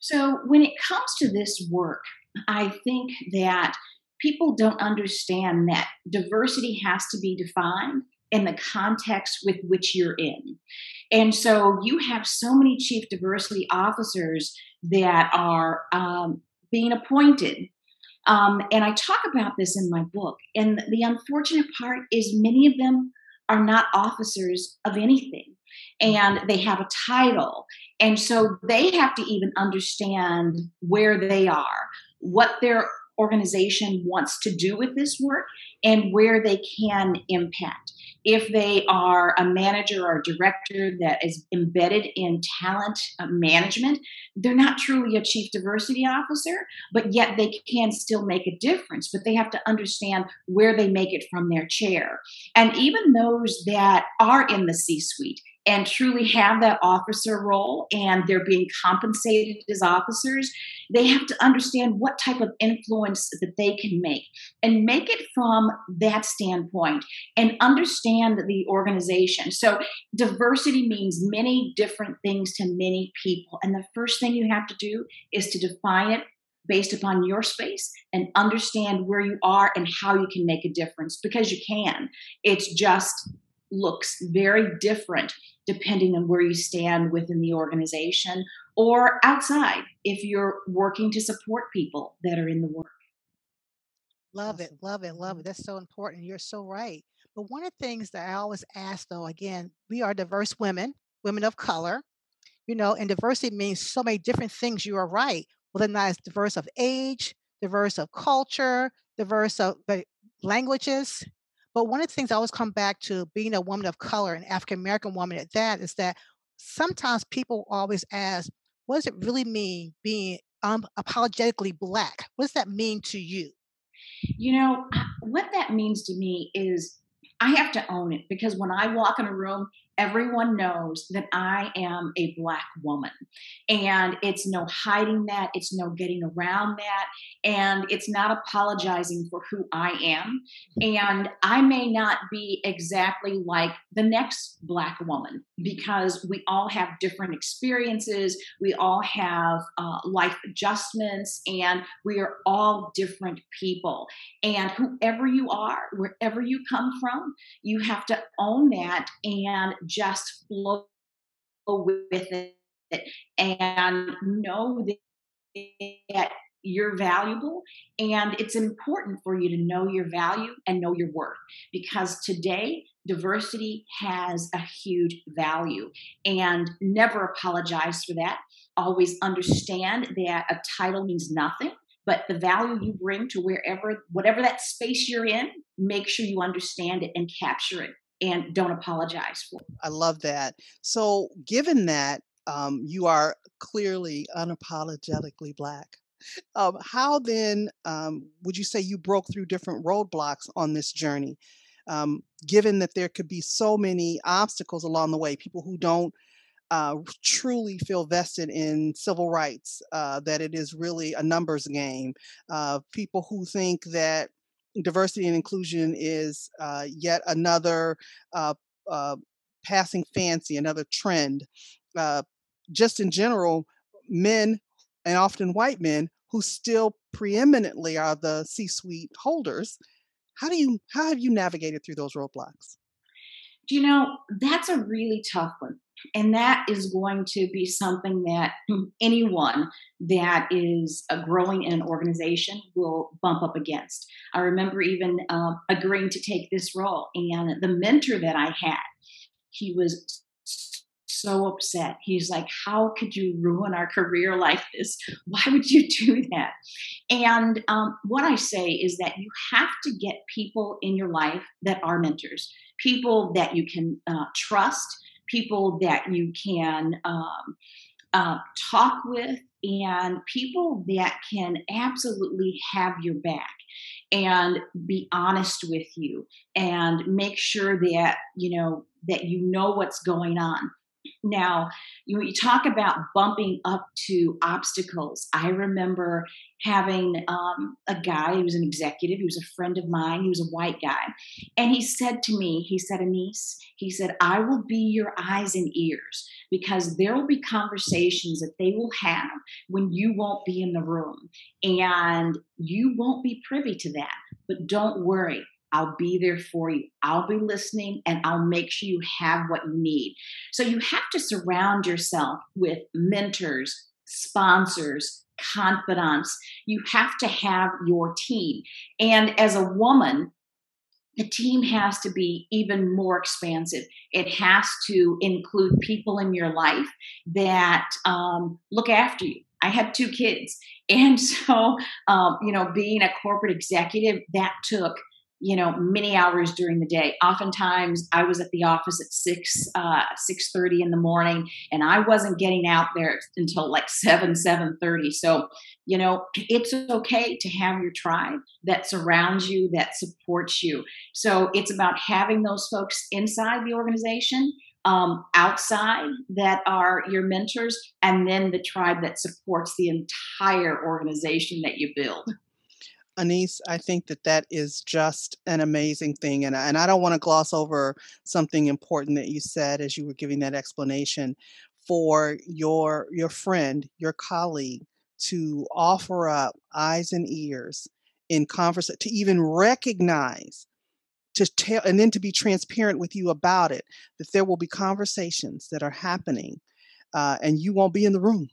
so, 0.01 0.39
when 0.47 0.63
it 0.63 0.73
comes 0.87 1.05
to 1.19 1.31
this 1.31 1.69
work, 1.71 2.03
I 2.49 2.73
think 2.85 3.13
that 3.33 3.77
people 4.21 4.55
don't 4.57 4.81
understand 4.81 5.69
that 5.69 5.89
diversity 6.11 6.81
has 6.85 7.05
to 7.13 7.19
be 7.19 7.37
defined 7.37 8.03
in 8.31 8.45
the 8.45 8.55
context 8.73 9.41
with 9.45 9.57
which 9.65 9.95
you're 9.95 10.15
in. 10.15 10.57
And 11.13 11.35
so, 11.35 11.79
you 11.83 11.99
have 11.99 12.27
so 12.27 12.55
many 12.55 12.79
chief 12.79 13.05
diversity 13.11 13.67
officers 13.71 14.55
that 14.85 15.31
are 15.35 15.83
um, 15.93 16.41
being 16.73 16.93
appointed. 16.93 17.59
Um, 18.27 18.63
and 18.73 18.85
I 18.85 18.93
talk 18.93 19.21
about 19.31 19.53
this 19.59 19.77
in 19.79 19.91
my 19.91 20.05
book. 20.15 20.37
And 20.55 20.83
the 20.91 21.03
unfortunate 21.03 21.67
part 21.79 22.01
is, 22.11 22.33
many 22.35 22.67
of 22.67 22.75
them 22.79 23.13
are 23.51 23.63
not 23.63 23.87
officers 23.95 24.79
of 24.85 24.97
anything 24.97 25.57
and 26.01 26.41
they 26.49 26.59
have 26.59 26.81
a 26.81 26.89
title. 27.07 27.67
And 27.99 28.19
so 28.19 28.57
they 28.63 28.91
have 28.97 29.15
to 29.17 29.23
even 29.23 29.53
understand 29.57 30.57
where 30.81 31.19
they 31.19 31.49
are, 31.49 31.89
what 32.21 32.57
their 32.61 32.89
organization 33.19 34.03
wants 34.07 34.39
to 34.41 34.55
do 34.55 34.77
with 34.77 34.97
this 34.97 35.19
work, 35.21 35.45
and 35.85 36.13
where 36.13 36.43
they 36.43 36.63
can 36.79 37.17
impact 37.29 37.93
if 38.25 38.53
they 38.53 38.85
are 38.87 39.35
a 39.39 39.45
manager 39.45 40.05
or 40.05 40.19
a 40.19 40.23
director 40.23 40.93
that 41.01 41.25
is 41.25 41.47
embedded 41.53 42.07
in 42.17 42.41
talent 42.61 42.99
uh, 43.19 43.27
management, 43.27 44.01
they're 44.37 44.55
not 44.55 44.79
truly 44.79 45.17
a 45.17 45.23
chief 45.23 45.51
diversity 45.51 46.05
officer, 46.05 46.67
but 46.93 47.13
yet 47.13 47.37
they 47.37 47.61
can 47.71 47.93
still 47.93 48.27
make 48.27 48.47
a 48.47 48.59
difference. 48.61 49.09
But 49.11 49.25
they 49.25 49.35
have 49.35 49.51
to 49.51 49.61
understand 49.67 50.27
where 50.47 50.77
they 50.77 50.89
make 50.89 51.13
it 51.13 51.25
from 51.31 51.49
their 51.49 51.67
chair. 51.67 52.21
And 52.55 52.77
even 52.77 53.13
those 53.13 53.63
that 53.67 54.05
are 54.21 54.47
in 54.47 54.67
the 54.67 54.75
C 54.75 55.01
suite, 55.01 55.41
and 55.67 55.87
truly 55.87 56.27
have 56.29 56.61
that 56.61 56.79
officer 56.83 57.43
role 57.43 57.87
and 57.93 58.25
they're 58.27 58.45
being 58.45 58.67
compensated 58.85 59.57
as 59.71 59.83
officers, 59.83 60.51
they 60.93 61.07
have 61.07 61.27
to 61.27 61.45
understand 61.45 61.95
what 61.99 62.19
type 62.19 62.41
of 62.41 62.51
influence 62.61 63.29
that 63.41 63.53
they 63.59 63.77
can 63.77 64.01
make 64.01 64.25
and 64.63 64.85
make 64.85 65.11
it 65.11 65.27
from 65.35 65.71
that 66.01 66.25
standpoint 66.25 67.05
and 67.37 67.57
understand 67.61 68.41
the 68.47 68.67
organization. 68.69 69.51
So, 69.51 69.79
diversity 70.17 70.89
means 70.89 71.19
many 71.23 71.73
different 71.77 72.17
things 72.25 72.55
to 72.55 72.65
many 72.65 73.13
people. 73.23 73.59
And 73.63 73.75
the 73.75 73.85
first 73.95 74.19
thing 74.19 74.35
you 74.35 74.49
have 74.51 74.67
to 74.67 74.77
do 74.79 75.05
is 75.33 75.49
to 75.49 75.59
define 75.59 76.13
it 76.13 76.23
based 76.67 76.93
upon 76.93 77.25
your 77.25 77.43
space 77.43 77.91
and 78.13 78.29
understand 78.37 79.07
where 79.07 79.21
you 79.21 79.37
are 79.43 79.73
and 79.75 79.89
how 80.01 80.15
you 80.15 80.29
can 80.33 80.47
make 80.47 80.65
a 80.65 80.73
difference 80.73 81.19
because 81.23 81.51
you 81.51 81.59
can. 81.67 82.09
It's 82.45 82.73
just 82.75 83.13
looks 83.71 84.17
very 84.33 84.69
different 84.81 85.35
depending 85.67 86.17
on 86.17 86.27
where 86.27 86.41
you 86.41 86.55
stand 86.55 87.13
within 87.13 87.41
the 87.41 87.53
organization 87.53 88.45
or 88.77 89.21
outside 89.25 89.83
if 90.05 90.25
you're 90.25 90.61
working 90.67 91.11
to 91.13 91.21
support 91.21 91.73
people 91.73 92.17
that 92.25 92.39
are 92.39 92.49
in 92.49 92.63
the 92.63 92.69
work. 92.69 92.87
Love 94.33 94.61
it, 94.61 94.73
love 94.81 95.05
it, 95.05 95.15
love 95.15 95.37
it. 95.37 95.41
Mm-hmm. 95.41 95.49
That's 95.49 95.65
so 95.65 95.77
important. 95.77 96.25
You're 96.25 96.39
so 96.39 96.63
right. 96.63 97.05
But 97.35 97.47
one 97.49 97.65
of 97.65 97.73
the 97.79 97.87
things 97.87 98.11
that 98.11 98.29
I 98.29 98.35
always 98.35 98.65
ask, 98.75 99.09
though, 99.09 99.27
again, 99.27 99.71
we 99.89 100.03
are 100.03 100.15
diverse 100.15 100.59
women, 100.59 100.95
women 101.25 101.45
of 101.45 101.57
color, 101.57 102.03
you 102.67 102.75
know, 102.75 102.95
and 102.95 103.09
diversity 103.09 103.55
means 103.55 103.81
so 103.81 104.03
many 104.03 104.19
different 104.19 104.53
things. 104.53 104.87
You 104.87 104.97
are 104.97 105.09
right. 105.09 105.47
Well, 105.73 105.81
then 105.81 105.93
that's 105.93 106.19
diverse 106.23 106.57
of 106.57 106.69
age, 106.77 107.35
diverse 107.61 107.99
of 107.99 108.11
culture, 108.13 108.93
diverse 109.19 109.61
of 109.61 109.77
languages, 110.43 111.25
but 111.75 111.85
one 111.85 112.01
of 112.01 112.09
the 112.09 112.13
things 112.13 112.31
I 112.31 112.37
always 112.37 112.51
come 112.51 112.71
back 112.71 112.99
to 113.01 113.27
being 113.35 113.55
a 113.55 113.61
woman 113.61 113.87
of 113.87 113.99
color, 113.99 114.35
an 114.35 114.45
African 114.45 114.81
American 114.81 115.15
woman 115.15 115.39
at 115.39 115.53
that, 115.53 115.81
is 115.81 115.95
that 115.95 116.17
sometimes 116.57 117.25
people 117.25 117.67
always 117.71 118.05
ask, 118.13 118.51
what 118.87 118.97
does 118.97 119.07
it 119.07 119.15
really 119.19 119.45
mean 119.45 119.95
being 120.03 120.39
um, 120.63 120.85
apologetically 120.97 121.73
black? 121.73 122.29
What 122.37 122.45
does 122.45 122.53
that 122.53 122.69
mean 122.69 123.01
to 123.03 123.19
you? 123.19 123.51
You 124.23 124.59
know, 124.59 124.85
what 125.23 125.47
that 125.53 125.73
means 125.73 126.03
to 126.05 126.15
me 126.17 126.51
is 126.55 126.99
I 127.41 127.51
have 127.51 127.73
to 127.73 127.91
own 127.91 128.13
it 128.13 128.23
because 128.29 128.57
when 128.57 128.71
I 128.71 128.89
walk 128.89 129.19
in 129.19 129.27
a 129.27 129.35
room, 129.35 129.69
everyone 130.01 130.57
knows 130.57 131.07
that 131.11 131.27
I 131.31 131.71
am 131.77 132.13
a 132.17 132.35
Black 132.39 132.65
woman. 132.83 133.11
And 133.69 134.17
it's 134.23 134.49
no 134.49 134.65
hiding 134.65 135.27
that, 135.27 135.51
it's 135.53 135.75
no 135.75 135.91
getting 135.91 136.23
around 136.25 136.79
that, 136.79 137.07
and 137.45 137.85
it's 137.91 138.09
not 138.09 138.31
apologizing 138.31 139.29
for 139.31 139.43
who 139.51 139.67
I 139.73 139.91
am. 140.03 140.41
And 140.81 141.29
I 141.43 141.61
may 141.61 141.93
not 141.93 142.17
be 142.31 142.63
exactly 142.65 143.43
like 143.45 143.73
the 143.93 144.03
next 144.03 144.59
Black 144.63 144.99
woman 145.01 145.45
because 145.63 146.27
we 146.31 146.43
all 146.49 146.71
have 146.71 146.99
different 147.01 147.35
experiences, 147.35 148.43
we 148.59 148.73
all 148.75 149.03
have 149.03 149.61
uh, 149.77 149.99
life 150.05 150.37
adjustments, 150.47 151.43
and 151.47 151.83
we 152.07 152.21
are 152.21 152.37
all 152.47 152.91
different 152.95 153.41
people. 153.59 154.07
And 154.43 154.71
whoever 154.71 155.27
you 155.27 155.51
are, 155.51 155.91
wherever 155.95 156.41
you 156.41 156.61
come 156.71 156.91
from, 156.99 157.35
you 157.63 157.81
have 157.81 158.07
to 158.07 158.23
own 158.39 158.71
that 158.71 159.11
and 159.25 159.75
just 159.91 160.47
flow 160.49 160.87
with 161.67 162.33
it 162.33 162.55
and 163.39 164.11
know 164.23 164.85
that 164.87 166.31
you're 166.63 166.97
valuable 166.97 167.63
and 167.99 168.39
it's 168.39 168.55
important 168.55 169.19
for 169.25 169.39
you 169.39 169.49
to 169.49 169.57
know 169.57 169.89
your 169.89 170.09
value 170.11 170.53
and 170.67 170.81
know 170.81 170.95
your 170.95 171.11
worth 171.13 171.39
because 171.73 172.23
today 172.25 172.85
diversity 173.07 173.85
has 174.01 174.51
a 174.55 174.59
huge 174.59 175.17
value 175.29 175.91
and 176.25 176.71
never 176.83 177.25
apologize 177.25 178.05
for 178.05 178.15
that. 178.15 178.39
Always 178.77 179.17
understand 179.23 180.09
that 180.27 180.47
a 180.51 180.61
title 180.79 181.05
means 181.05 181.31
nothing 181.31 181.73
but 182.07 182.25
the 182.29 182.39
value 182.39 182.79
you 182.83 182.93
bring 182.93 183.29
to 183.29 183.41
wherever 183.41 184.05
whatever 184.11 184.43
that 184.43 184.61
space 184.61 185.09
you're 185.09 185.27
in 185.27 185.49
make 185.79 186.09
sure 186.09 186.27
you 186.27 186.41
understand 186.41 187.03
it 187.03 187.11
and 187.15 187.31
capture 187.41 187.83
it 187.83 187.91
and 188.21 188.55
don't 188.55 188.73
apologize 188.73 189.47
for. 189.49 189.61
I 189.83 189.89
love 189.89 190.21
that. 190.21 190.55
So, 190.83 191.29
given 191.47 191.87
that, 191.87 192.23
Um, 192.47 192.83
you 192.85 193.07
are 193.07 193.37
clearly 193.59 194.27
unapologetically 194.35 195.55
Black. 195.55 195.89
Um, 196.55 196.75
how 196.81 197.21
then 197.21 197.71
um, 197.85 198.31
would 198.43 198.57
you 198.57 198.65
say 198.65 198.81
you 198.81 198.99
broke 198.99 199.27
through 199.29 199.47
different 199.47 199.85
roadblocks 199.85 200.49
on 200.57 200.75
this 200.75 200.91
journey? 200.93 201.37
Um, 201.87 202.23
given 202.47 202.79
that 202.81 202.95
there 202.95 203.09
could 203.09 203.29
be 203.29 203.43
so 203.43 203.77
many 203.77 204.19
obstacles 204.25 204.85
along 204.85 205.13
the 205.13 205.19
way, 205.19 205.37
people 205.37 205.63
who 205.63 205.77
don't 205.77 206.13
uh, 206.71 206.97
truly 207.23 207.79
feel 207.79 208.07
vested 208.07 208.49
in 208.49 208.95
civil 208.95 209.29
rights, 209.31 209.83
uh, 209.93 210.21
that 210.21 210.41
it 210.41 210.55
is 210.55 210.75
really 210.75 211.15
a 211.15 211.23
numbers 211.23 211.67
game, 211.67 212.15
uh, 212.49 212.81
people 212.91 213.27
who 213.29 213.45
think 213.45 213.85
that 213.93 214.31
diversity 214.83 215.27
and 215.27 215.37
inclusion 215.37 215.95
is 215.97 216.51
uh, 216.61 216.85
yet 216.89 217.23
another 217.27 217.97
uh, 218.33 218.55
uh, 218.91 219.17
passing 219.65 220.05
fancy, 220.15 220.57
another 220.57 220.85
trend. 220.93 221.45
just 222.73 223.01
in 223.01 223.11
general, 223.11 223.67
men 224.09 224.61
and 225.05 225.17
often 225.17 225.53
white 225.53 225.81
men 225.81 226.09
who 226.31 226.41
still 226.41 226.97
preeminently 227.13 227.99
are 227.99 228.15
the 228.15 228.45
C-suite 228.45 229.11
holders. 229.19 229.79
How 230.35 230.49
do 230.49 230.57
you 230.57 230.79
how 230.93 231.09
have 231.09 231.19
you 231.19 231.31
navigated 231.31 231.83
through 231.85 231.97
those 231.97 232.15
roadblocks? 232.15 232.77
You 233.71 233.83
know 233.83 234.17
that's 234.41 234.69
a 234.69 234.79
really 234.79 235.23
tough 235.33 235.53
one 235.61 235.79
and 236.15 236.35
that 236.35 236.67
is 236.69 236.93
going 236.93 237.25
to 237.27 237.49
be 237.53 237.67
something 237.67 238.23
that 238.25 238.53
anyone 239.01 239.69
that 240.01 240.49
is 240.51 241.05
uh, 241.11 241.23
growing 241.25 241.65
in 241.65 241.73
an 241.73 241.83
organization 241.83 242.61
will 242.75 243.11
bump 243.23 243.43
up 243.43 243.57
against. 243.57 244.07
I 244.35 244.41
remember 244.41 244.81
even 244.81 245.19
uh, 245.29 245.53
agreeing 245.69 246.11
to 246.11 246.21
take 246.21 246.49
this 246.51 246.75
role, 246.75 247.09
and 247.15 247.61
the 247.61 247.69
mentor 247.69 248.19
that 248.19 248.37
I 248.37 248.53
had, 248.61 248.79
he 249.51 249.75
was 249.77 250.23
so 251.21 251.47
upset. 251.47 251.99
He's 252.03 252.31
like, 252.31 252.49
How 252.65 252.93
could 252.97 253.15
you 253.15 253.37
ruin 253.41 253.75
our 253.75 253.87
career 253.87 254.37
like 254.37 254.63
this? 254.75 254.97
Why 255.27 255.43
would 255.49 255.71
you 255.71 255.89
do 255.89 256.23
that? 256.31 256.53
And 257.11 257.63
um, 257.69 257.99
what 258.05 258.25
I 258.25 258.37
say 258.37 258.69
is 258.69 258.97
that 258.99 259.19
you 259.19 259.29
have 259.53 259.71
to 259.85 259.93
get 260.01 260.23
people 260.35 260.79
in 260.83 260.97
your 260.97 261.09
life 261.09 261.43
that 261.63 261.81
are 261.83 261.99
mentors, 261.99 262.53
people 262.79 263.33
that 263.35 263.55
you 263.55 263.67
can 263.67 264.01
uh, 264.07 264.27
trust 264.35 264.97
people 265.31 265.79
that 265.81 266.13
you 266.13 266.33
can 266.45 267.01
um, 267.05 267.57
uh, 268.13 268.39
talk 268.71 269.03
with, 269.07 269.39
and 269.63 270.19
people 270.27 270.85
that 270.89 271.21
can 271.33 271.57
absolutely 271.71 272.59
have 272.73 272.95
your 273.03 273.15
back 273.15 273.51
and 274.11 274.59
be 274.87 275.07
honest 275.13 275.65
with 275.69 275.87
you 275.97 276.27
and 276.57 277.07
make 277.07 277.37
sure 277.37 277.79
that 277.79 278.17
you 278.37 278.57
know 278.57 278.87
that 279.07 279.25
you 279.25 279.43
know 279.43 279.73
what's 279.73 280.03
going 280.03 280.39
on 280.39 280.71
now, 281.23 281.69
you, 282.07 282.21
you 282.21 282.33
talk 282.33 282.67
about 282.67 282.97
bumping 283.15 283.61
up 283.65 283.87
to 284.07 284.39
obstacles. 284.43 285.29
I 285.35 285.49
remember 285.49 286.27
having 286.63 287.25
um, 287.29 287.77
a 287.89 287.95
guy, 288.01 288.35
who 288.35 288.45
was 288.45 288.55
an 288.55 288.65
executive, 288.65 289.19
he 289.19 289.25
was 289.25 289.39
a 289.39 289.55
friend 289.55 289.79
of 289.79 289.89
mine, 289.89 290.23
he 290.23 290.29
was 290.29 290.41
a 290.41 290.55
white 290.55 290.81
guy. 290.81 291.13
And 291.57 291.71
he 291.71 291.83
said 291.83 292.23
to 292.25 292.39
me, 292.39 292.63
he 292.63 292.79
said, 292.79 293.01
Anise, 293.01 293.59
he 293.77 293.91
said, 293.91 294.17
I 294.21 294.41
will 294.41 294.63
be 294.67 294.79
your 294.79 295.15
eyes 295.19 295.55
and 295.55 295.71
ears 295.77 296.29
because 296.51 296.97
there 296.97 297.15
will 297.15 297.27
be 297.27 297.41
conversations 297.41 298.41
that 298.41 298.55
they 298.59 298.73
will 298.77 298.91
have 299.01 299.31
when 299.69 299.93
you 299.93 300.15
won't 300.17 300.45
be 300.45 300.63
in 300.63 300.73
the 300.73 300.83
room. 300.83 301.31
And 301.63 302.39
you 302.57 302.95
won't 302.97 303.23
be 303.23 303.43
privy 303.47 303.75
to 303.77 303.93
that. 303.93 304.17
But 304.49 304.67
don't 304.67 305.05
worry, 305.05 305.45
I'll 305.73 305.95
be 305.99 306.19
there 306.19 306.39
for 306.39 306.71
you. 306.71 306.85
I'll 307.03 307.27
be 307.27 307.37
listening 307.37 308.03
and 308.07 308.21
I'll 308.25 308.45
make 308.45 308.71
sure 308.71 308.89
you 308.89 309.01
have 309.21 309.47
what 309.49 309.65
you 309.67 309.75
need. 309.75 310.17
So 310.53 310.63
you 310.63 310.79
have 310.81 311.09
to 311.13 311.21
surround 311.21 311.87
yourself 311.87 312.41
with 312.57 312.79
mentors, 312.95 313.87
sponsors, 314.05 315.25
confidants. 315.55 316.37
You 316.67 316.83
have 316.93 317.17
to 317.19 317.29
have 317.29 317.71
your 317.87 318.15
team. 318.17 318.63
And 318.99 319.39
as 319.39 319.57
a 319.57 319.65
woman, 319.65 320.33
the 321.17 321.29
team 321.29 321.63
has 321.63 321.99
to 322.01 322.11
be 322.11 322.47
even 322.51 322.95
more 322.95 323.19
expansive. 323.19 323.85
It 324.13 324.29
has 324.35 324.67
to 324.87 325.19
include 325.21 325.81
people 325.81 326.19
in 326.19 326.35
your 326.35 326.55
life 326.55 326.89
that 327.35 327.89
um, 328.05 328.59
look 328.71 328.89
after 328.89 329.27
you. 329.27 329.43
I 329.63 329.69
have 329.69 329.93
two 329.93 330.09
kids. 330.09 330.57
And 330.89 331.21
so, 331.21 331.77
um, 332.09 332.39
you 332.43 332.53
know, 332.53 332.71
being 332.75 333.03
a 333.03 333.13
corporate 333.23 333.53
executive, 333.53 334.23
that 334.33 334.55
took 334.65 334.97
you 335.41 335.57
know 335.57 335.75
many 335.79 336.17
hours 336.17 336.53
during 336.55 336.81
the 336.81 336.87
day. 336.87 337.15
Oftentimes 337.25 338.09
i 338.13 338.23
was 338.23 338.41
at 338.41 338.51
the 338.53 338.65
office 338.65 339.01
at 339.01 339.13
6 339.13 339.69
uh 339.75 340.03
6.30 340.31 340.81
in 340.81 340.91
the 340.91 340.97
morning 340.97 341.49
and 341.73 341.83
i 341.83 342.01
wasn't 342.01 342.39
getting 342.39 342.67
out 342.67 342.89
there 342.95 343.19
until 343.37 343.71
like 343.71 343.89
7 343.89 344.33
7.30 344.33 345.13
so 345.13 345.49
you 345.87 345.99
know 345.99 346.25
it's 346.37 346.73
okay 346.73 347.37
to 347.41 347.49
have 347.49 347.81
your 347.81 347.93
tribe 347.95 348.41
that 348.65 348.87
surrounds 348.87 349.49
you 349.49 349.71
that 349.73 349.97
supports 349.97 350.63
you. 350.63 350.85
So 351.15 351.51
it's 351.55 351.73
about 351.73 351.99
having 351.99 352.43
those 352.43 352.69
folks 352.71 353.07
inside 353.11 353.67
the 353.67 353.75
organization 353.75 354.53
um, 354.85 355.25
outside 355.35 356.09
that 356.37 356.63
are 356.67 357.03
your 357.11 357.23
mentors 357.23 357.79
and 358.03 358.27
then 358.27 358.51
the 358.51 358.63
tribe 358.63 358.99
that 359.03 359.19
supports 359.19 359.75
the 359.77 359.89
entire 359.89 360.85
organization 360.85 361.61
that 361.65 361.77
you 361.77 361.93
build 361.95 362.25
Anise, 363.21 363.61
I 363.69 363.79
think 363.79 364.07
that 364.07 364.25
that 364.25 364.47
is 364.51 364.81
just 364.81 365.37
an 365.47 365.61
amazing 365.61 366.15
thing. 366.15 366.45
And, 366.45 366.57
and 366.57 366.79
I 366.79 366.87
don't 366.87 367.03
want 367.03 367.13
to 367.15 367.19
gloss 367.21 367.53
over 367.53 367.95
something 368.25 368.67
important 368.67 369.17
that 369.17 369.29
you 369.29 369.41
said 369.41 369.81
as 369.81 369.97
you 369.97 370.07
were 370.07 370.15
giving 370.15 370.41
that 370.41 370.55
explanation 370.55 371.37
for 371.87 372.39
your 372.47 373.07
your 373.11 373.29
friend, 373.29 373.89
your 373.99 374.13
colleague 374.13 374.85
to 375.19 375.67
offer 375.75 376.29
up 376.29 376.57
eyes 376.75 377.13
and 377.13 377.29
ears 377.29 377.89
in 378.29 378.47
conversation 378.47 378.99
to 379.01 379.11
even 379.11 379.43
recognize 379.43 380.67
to 381.35 381.47
tell 381.47 381.83
and 381.85 382.01
then 382.01 382.11
to 382.11 382.21
be 382.21 382.33
transparent 382.33 382.99
with 382.99 383.15
you 383.15 383.31
about 383.31 383.71
it 383.71 383.85
that 384.19 384.33
there 384.33 384.45
will 384.45 384.57
be 384.57 384.67
conversations 384.67 385.69
that 385.71 385.83
are 385.83 385.91
happening 385.91 386.61
uh, 387.15 387.37
and 387.43 387.59
you 387.59 387.73
won't 387.73 387.95
be 387.95 388.05
in 388.05 388.13
the 388.13 388.21
room 388.21 388.49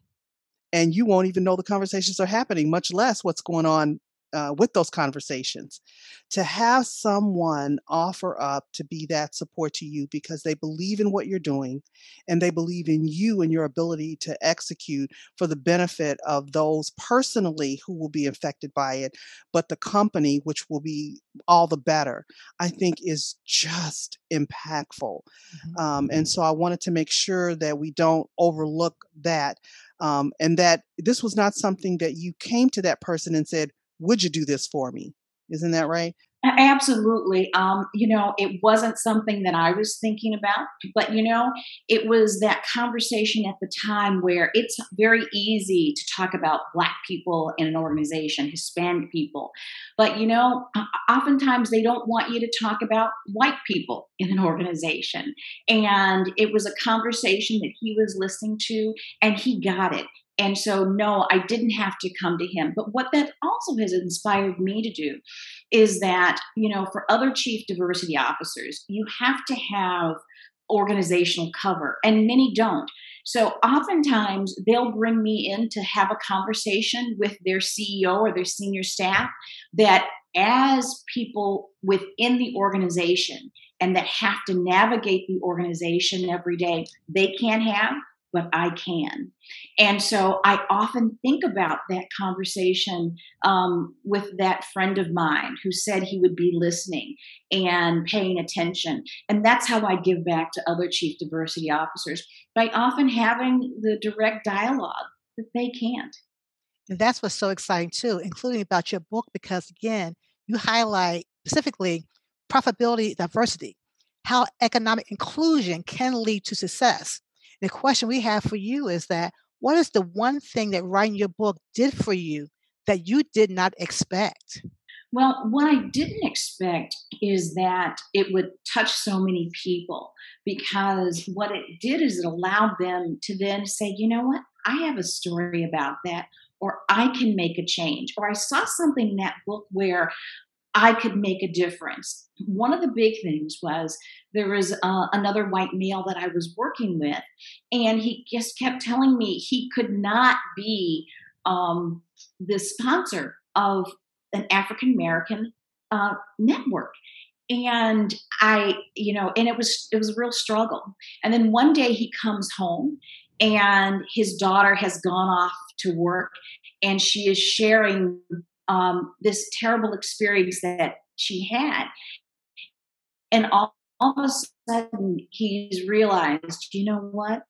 and 0.74 0.94
you 0.94 1.06
won't 1.06 1.28
even 1.28 1.44
know 1.44 1.56
the 1.56 1.64
conversations 1.64 2.20
are 2.20 2.26
happening 2.26 2.70
much 2.70 2.92
less 2.92 3.24
what's 3.24 3.42
going 3.42 3.66
on 3.66 4.00
uh, 4.38 4.54
with 4.56 4.72
those 4.74 4.92
conversations 4.92 5.82
to 6.30 6.44
have 6.44 6.86
someone 6.86 7.80
offer 7.88 8.40
up 8.40 8.66
to 8.72 8.84
be 8.84 9.08
that 9.08 9.34
support 9.34 9.74
to 9.74 9.86
you 9.86 10.08
because 10.12 10.44
they 10.44 10.54
believe 10.54 11.00
in 11.00 11.12
what 11.12 11.26
you're 11.26 11.40
doing 11.40 11.82
and 12.28 12.40
they 12.40 12.52
believe 12.52 12.88
in 12.88 13.08
you 13.08 13.42
and 13.42 13.52
your 13.52 13.64
ability 13.64 14.16
to 14.16 14.38
execute 14.46 15.10
for 15.38 15.48
the 15.48 15.56
benefit 15.56 16.20
of 16.24 16.52
those 16.52 16.92
personally 17.00 17.82
who 17.88 17.96
will 17.96 18.10
be 18.10 18.28
affected 18.28 18.72
by 18.76 18.94
it 18.94 19.16
but 19.52 19.70
the 19.70 19.76
company 19.76 20.40
which 20.44 20.70
will 20.70 20.82
be 20.82 21.20
all 21.48 21.66
the 21.66 21.76
better 21.76 22.24
i 22.60 22.68
think 22.68 22.98
is 23.02 23.38
just 23.44 24.20
impactful 24.32 25.22
mm-hmm. 25.22 25.78
um, 25.80 26.10
and 26.12 26.28
so 26.28 26.44
i 26.44 26.52
wanted 26.52 26.80
to 26.80 26.92
make 26.92 27.10
sure 27.10 27.56
that 27.56 27.80
we 27.80 27.90
don't 27.90 28.30
overlook 28.38 29.06
that 29.20 29.58
um, 30.00 30.32
and 30.40 30.60
that 30.60 30.84
this 31.00 31.24
was 31.24 31.36
not 31.36 31.56
something 31.56 31.98
that 31.98 32.18
you 32.18 32.34
came 32.40 32.70
to 32.70 32.84
that 32.84 33.02
person 33.02 33.34
and 33.34 33.48
said 33.48 33.72
would 34.00 34.24
you 34.24 34.30
do 34.30 34.46
this 34.46 34.68
for 34.68 34.92
me? 34.92 35.14
Isn't 35.50 35.72
that 35.72 35.88
right? 35.88 36.14
Absolutely. 36.46 37.52
Um, 37.54 37.86
you 37.94 38.08
know, 38.08 38.34
it 38.38 38.60
wasn't 38.62 38.98
something 38.98 39.44
that 39.44 39.56
I 39.56 39.72
was 39.72 39.98
thinking 40.00 40.34
about, 40.34 40.68
but 40.94 41.12
you 41.12 41.24
know, 41.24 41.52
it 41.90 42.08
was 42.08 42.40
that 42.42 42.64
conversation 42.72 43.46
at 43.48 43.56
the 43.60 43.70
time 43.86 44.22
where 44.22 44.52
it's 44.54 44.78
very 44.94 45.26
easy 45.34 45.94
to 45.96 46.06
talk 46.16 46.34
about 46.34 46.62
Black 46.74 46.96
people 47.08 47.54
in 47.58 47.68
an 47.68 47.76
organization, 47.76 48.50
Hispanic 48.50 49.12
people, 49.12 49.52
but 49.98 50.18
you 50.20 50.28
know, 50.28 50.68
oftentimes 51.10 51.70
they 51.70 51.82
don't 51.82 52.08
want 52.08 52.30
you 52.30 52.40
to 52.40 52.52
talk 52.62 52.82
about 52.84 53.10
white 53.34 53.58
people 53.66 54.10
in 54.20 54.32
an 54.32 54.40
organization. 54.40 55.34
And 55.68 56.32
it 56.38 56.54
was 56.54 56.66
a 56.66 56.76
conversation 56.84 57.60
that 57.60 57.72
he 57.80 57.96
was 57.98 58.16
listening 58.18 58.60
to, 58.68 58.94
and 59.22 59.40
he 59.40 59.60
got 59.60 59.96
it. 59.96 60.06
And 60.40 60.58
so, 60.58 60.84
no, 60.84 61.26
I 61.32 61.40
didn't 61.48 61.72
have 61.72 61.98
to 62.02 62.14
come 62.22 62.38
to 62.38 62.46
him. 62.46 62.74
But 62.76 62.94
what 62.94 63.08
that 63.14 63.32
also 63.42 63.76
has 63.82 63.92
inspired 63.92 64.60
me 64.60 64.82
to 64.84 64.94
do 64.94 65.20
is 65.72 66.00
that, 66.00 66.40
you 66.56 66.74
know, 66.74 66.86
for 66.92 67.06
other 67.10 67.32
chief 67.34 67.66
diversity 67.68 68.16
officers, 68.16 68.86
you 68.88 69.06
have 69.20 69.44
to 69.46 69.56
have 69.74 70.16
organizational 70.70 71.50
cover, 71.60 71.98
and 72.04 72.28
many 72.28 72.52
don't. 72.54 72.90
So, 73.26 73.54
oftentimes, 73.64 74.56
they'll 74.66 74.92
bring 74.92 75.22
me 75.22 75.52
in 75.52 75.70
to 75.70 75.82
have 75.82 76.10
a 76.12 76.18
conversation 76.26 77.16
with 77.20 77.38
their 77.46 77.60
CEO 77.60 78.20
or 78.20 78.34
their 78.34 78.46
senior 78.46 78.84
staff 78.84 79.30
that, 79.74 80.08
as 80.36 81.04
people 81.14 81.70
within 81.84 82.38
the 82.38 82.54
organization 82.56 83.52
and 83.80 83.96
that 83.96 84.06
have 84.06 84.38
to 84.48 84.54
navigate 84.54 85.26
the 85.28 85.40
organization 85.42 86.30
every 86.30 86.58
day, 86.58 86.86
they 87.08 87.34
can't 87.40 87.64
have 87.64 87.94
but 88.38 88.50
I 88.54 88.70
can. 88.70 89.32
And 89.80 90.02
so 90.02 90.40
I 90.46 90.64
often 90.70 91.18
think 91.24 91.44
about 91.44 91.80
that 91.90 92.06
conversation 92.16 93.16
um, 93.44 93.96
with 94.04 94.38
that 94.38 94.64
friend 94.66 95.00
of 95.00 95.12
mine 95.12 95.56
who 95.64 95.72
said 95.72 96.04
he 96.04 96.20
would 96.22 96.36
be 96.36 96.52
listening 96.54 97.16
and 97.52 98.06
paying 98.06 98.38
attention. 98.38 99.04
And 99.28 99.44
that's 99.44 99.68
how 99.68 99.86
I 99.86 99.96
give 99.96 100.24
back 100.24 100.52
to 100.54 100.70
other 100.70 100.88
chief 100.92 101.18
diversity 101.18 101.72
officers 101.72 102.28
by 102.54 102.68
often 102.68 103.10
having 103.10 103.80
the 103.82 103.98
direct 104.00 104.46
dialogue 104.46 104.94
that 105.38 105.48
they 105.56 105.70
can't. 105.70 106.16
And 106.90 107.00
that's 107.00 107.24
what's 107.24 107.36
so 107.36 107.50
exciting 107.50 107.90
too, 107.90 108.20
including 108.20 108.62
about 108.62 108.92
your 108.92 109.02
book, 109.02 109.26
because 109.34 109.72
again, 109.72 110.14
you 110.46 110.58
highlight 110.58 111.26
specifically 111.46 112.06
profitability 112.52 113.16
diversity, 113.16 113.76
how 114.26 114.46
economic 114.62 115.10
inclusion 115.10 115.82
can 115.82 116.14
lead 116.14 116.46
to 116.46 116.56
success. 116.56 117.22
The 117.62 117.70
question 117.70 118.08
we 118.08 118.22
have 118.22 118.44
for 118.44 118.56
you 118.56 118.88
is 118.88 119.08
that 119.08 119.34
what 119.60 119.78
is 119.78 119.90
the 119.90 120.02
one 120.02 120.40
thing 120.40 120.72
that 120.72 120.84
writing 120.84 121.16
your 121.16 121.30
book 121.30 121.58
did 121.74 121.96
for 121.96 122.14
you 122.14 122.48
that 122.86 123.08
you 123.08 123.24
did 123.34 123.50
not 123.50 123.74
expect? 123.78 124.62
Well, 125.12 125.48
what 125.50 125.66
I 125.66 125.84
didn't 125.92 126.24
expect 126.24 126.96
is 127.22 127.56
that 127.56 127.98
it 128.14 128.28
would 128.34 128.52
touch 128.72 128.92
so 128.92 129.20
many 129.20 129.50
people 129.64 130.14
because 130.46 131.24
what 131.34 131.52
it 131.52 131.64
did 131.82 132.02
is 132.02 132.20
it 132.20 132.26
allowed 132.26 132.76
them 132.80 133.18
to 133.24 133.38
then 133.38 133.66
say, 133.66 133.96
you 133.98 134.08
know 134.08 134.24
what, 134.24 134.42
I 134.66 134.76
have 134.86 134.98
a 134.98 135.04
story 135.04 135.64
about 135.64 135.96
that, 136.04 136.28
or 136.60 136.80
I 136.90 137.08
can 137.18 137.36
make 137.36 137.58
a 137.58 137.66
change, 137.66 138.14
or 138.18 138.30
I 138.30 138.34
saw 138.34 138.66
something 138.66 139.12
in 139.12 139.16
that 139.18 139.36
book 139.46 139.66
where 139.72 140.12
I 140.78 140.94
could 140.94 141.18
make 141.18 141.42
a 141.42 141.48
difference. 141.48 142.30
One 142.46 142.72
of 142.72 142.82
the 142.82 142.92
big 142.94 143.16
things 143.24 143.58
was 143.64 143.98
there 144.36 144.50
was 144.50 144.74
uh, 144.84 145.08
another 145.12 145.50
white 145.50 145.74
male 145.74 146.04
that 146.08 146.18
I 146.18 146.28
was 146.28 146.54
working 146.56 147.00
with, 147.00 147.24
and 147.72 148.00
he 148.00 148.26
just 148.32 148.60
kept 148.60 148.84
telling 148.84 149.18
me 149.18 149.40
he 149.40 149.72
could 149.74 149.92
not 149.92 150.38
be 150.56 151.08
um, 151.48 152.04
the 152.40 152.60
sponsor 152.60 153.38
of 153.56 153.92
an 154.34 154.46
African 154.52 154.94
American 154.94 155.52
uh, 155.90 156.14
network. 156.38 156.94
And 157.50 158.14
I, 158.42 158.76
you 158.96 159.14
know, 159.14 159.32
and 159.36 159.48
it 159.48 159.58
was 159.58 159.88
it 159.92 159.98
was 159.98 160.12
a 160.12 160.16
real 160.16 160.32
struggle. 160.32 160.96
And 161.24 161.34
then 161.34 161.52
one 161.52 161.74
day 161.74 161.94
he 161.94 162.14
comes 162.22 162.50
home, 162.56 163.00
and 163.40 164.04
his 164.14 164.36
daughter 164.36 164.76
has 164.76 165.02
gone 165.02 165.30
off 165.30 165.58
to 165.80 165.96
work, 165.96 166.34
and 166.84 167.02
she 167.02 167.28
is 167.28 167.40
sharing 167.40 168.20
um, 168.68 169.14
this 169.22 169.50
terrible 169.60 169.94
experience 169.94 170.62
that 170.62 170.96
she 171.16 171.48
had. 171.52 171.86
And 173.32 173.48
all, 173.48 173.76
all 174.00 174.16
of 174.18 174.30
a 174.30 174.72
sudden, 174.72 175.28
he's 175.32 175.88
realized, 175.88 176.68
you 176.74 176.86
know 176.86 177.10
what? 177.12 177.44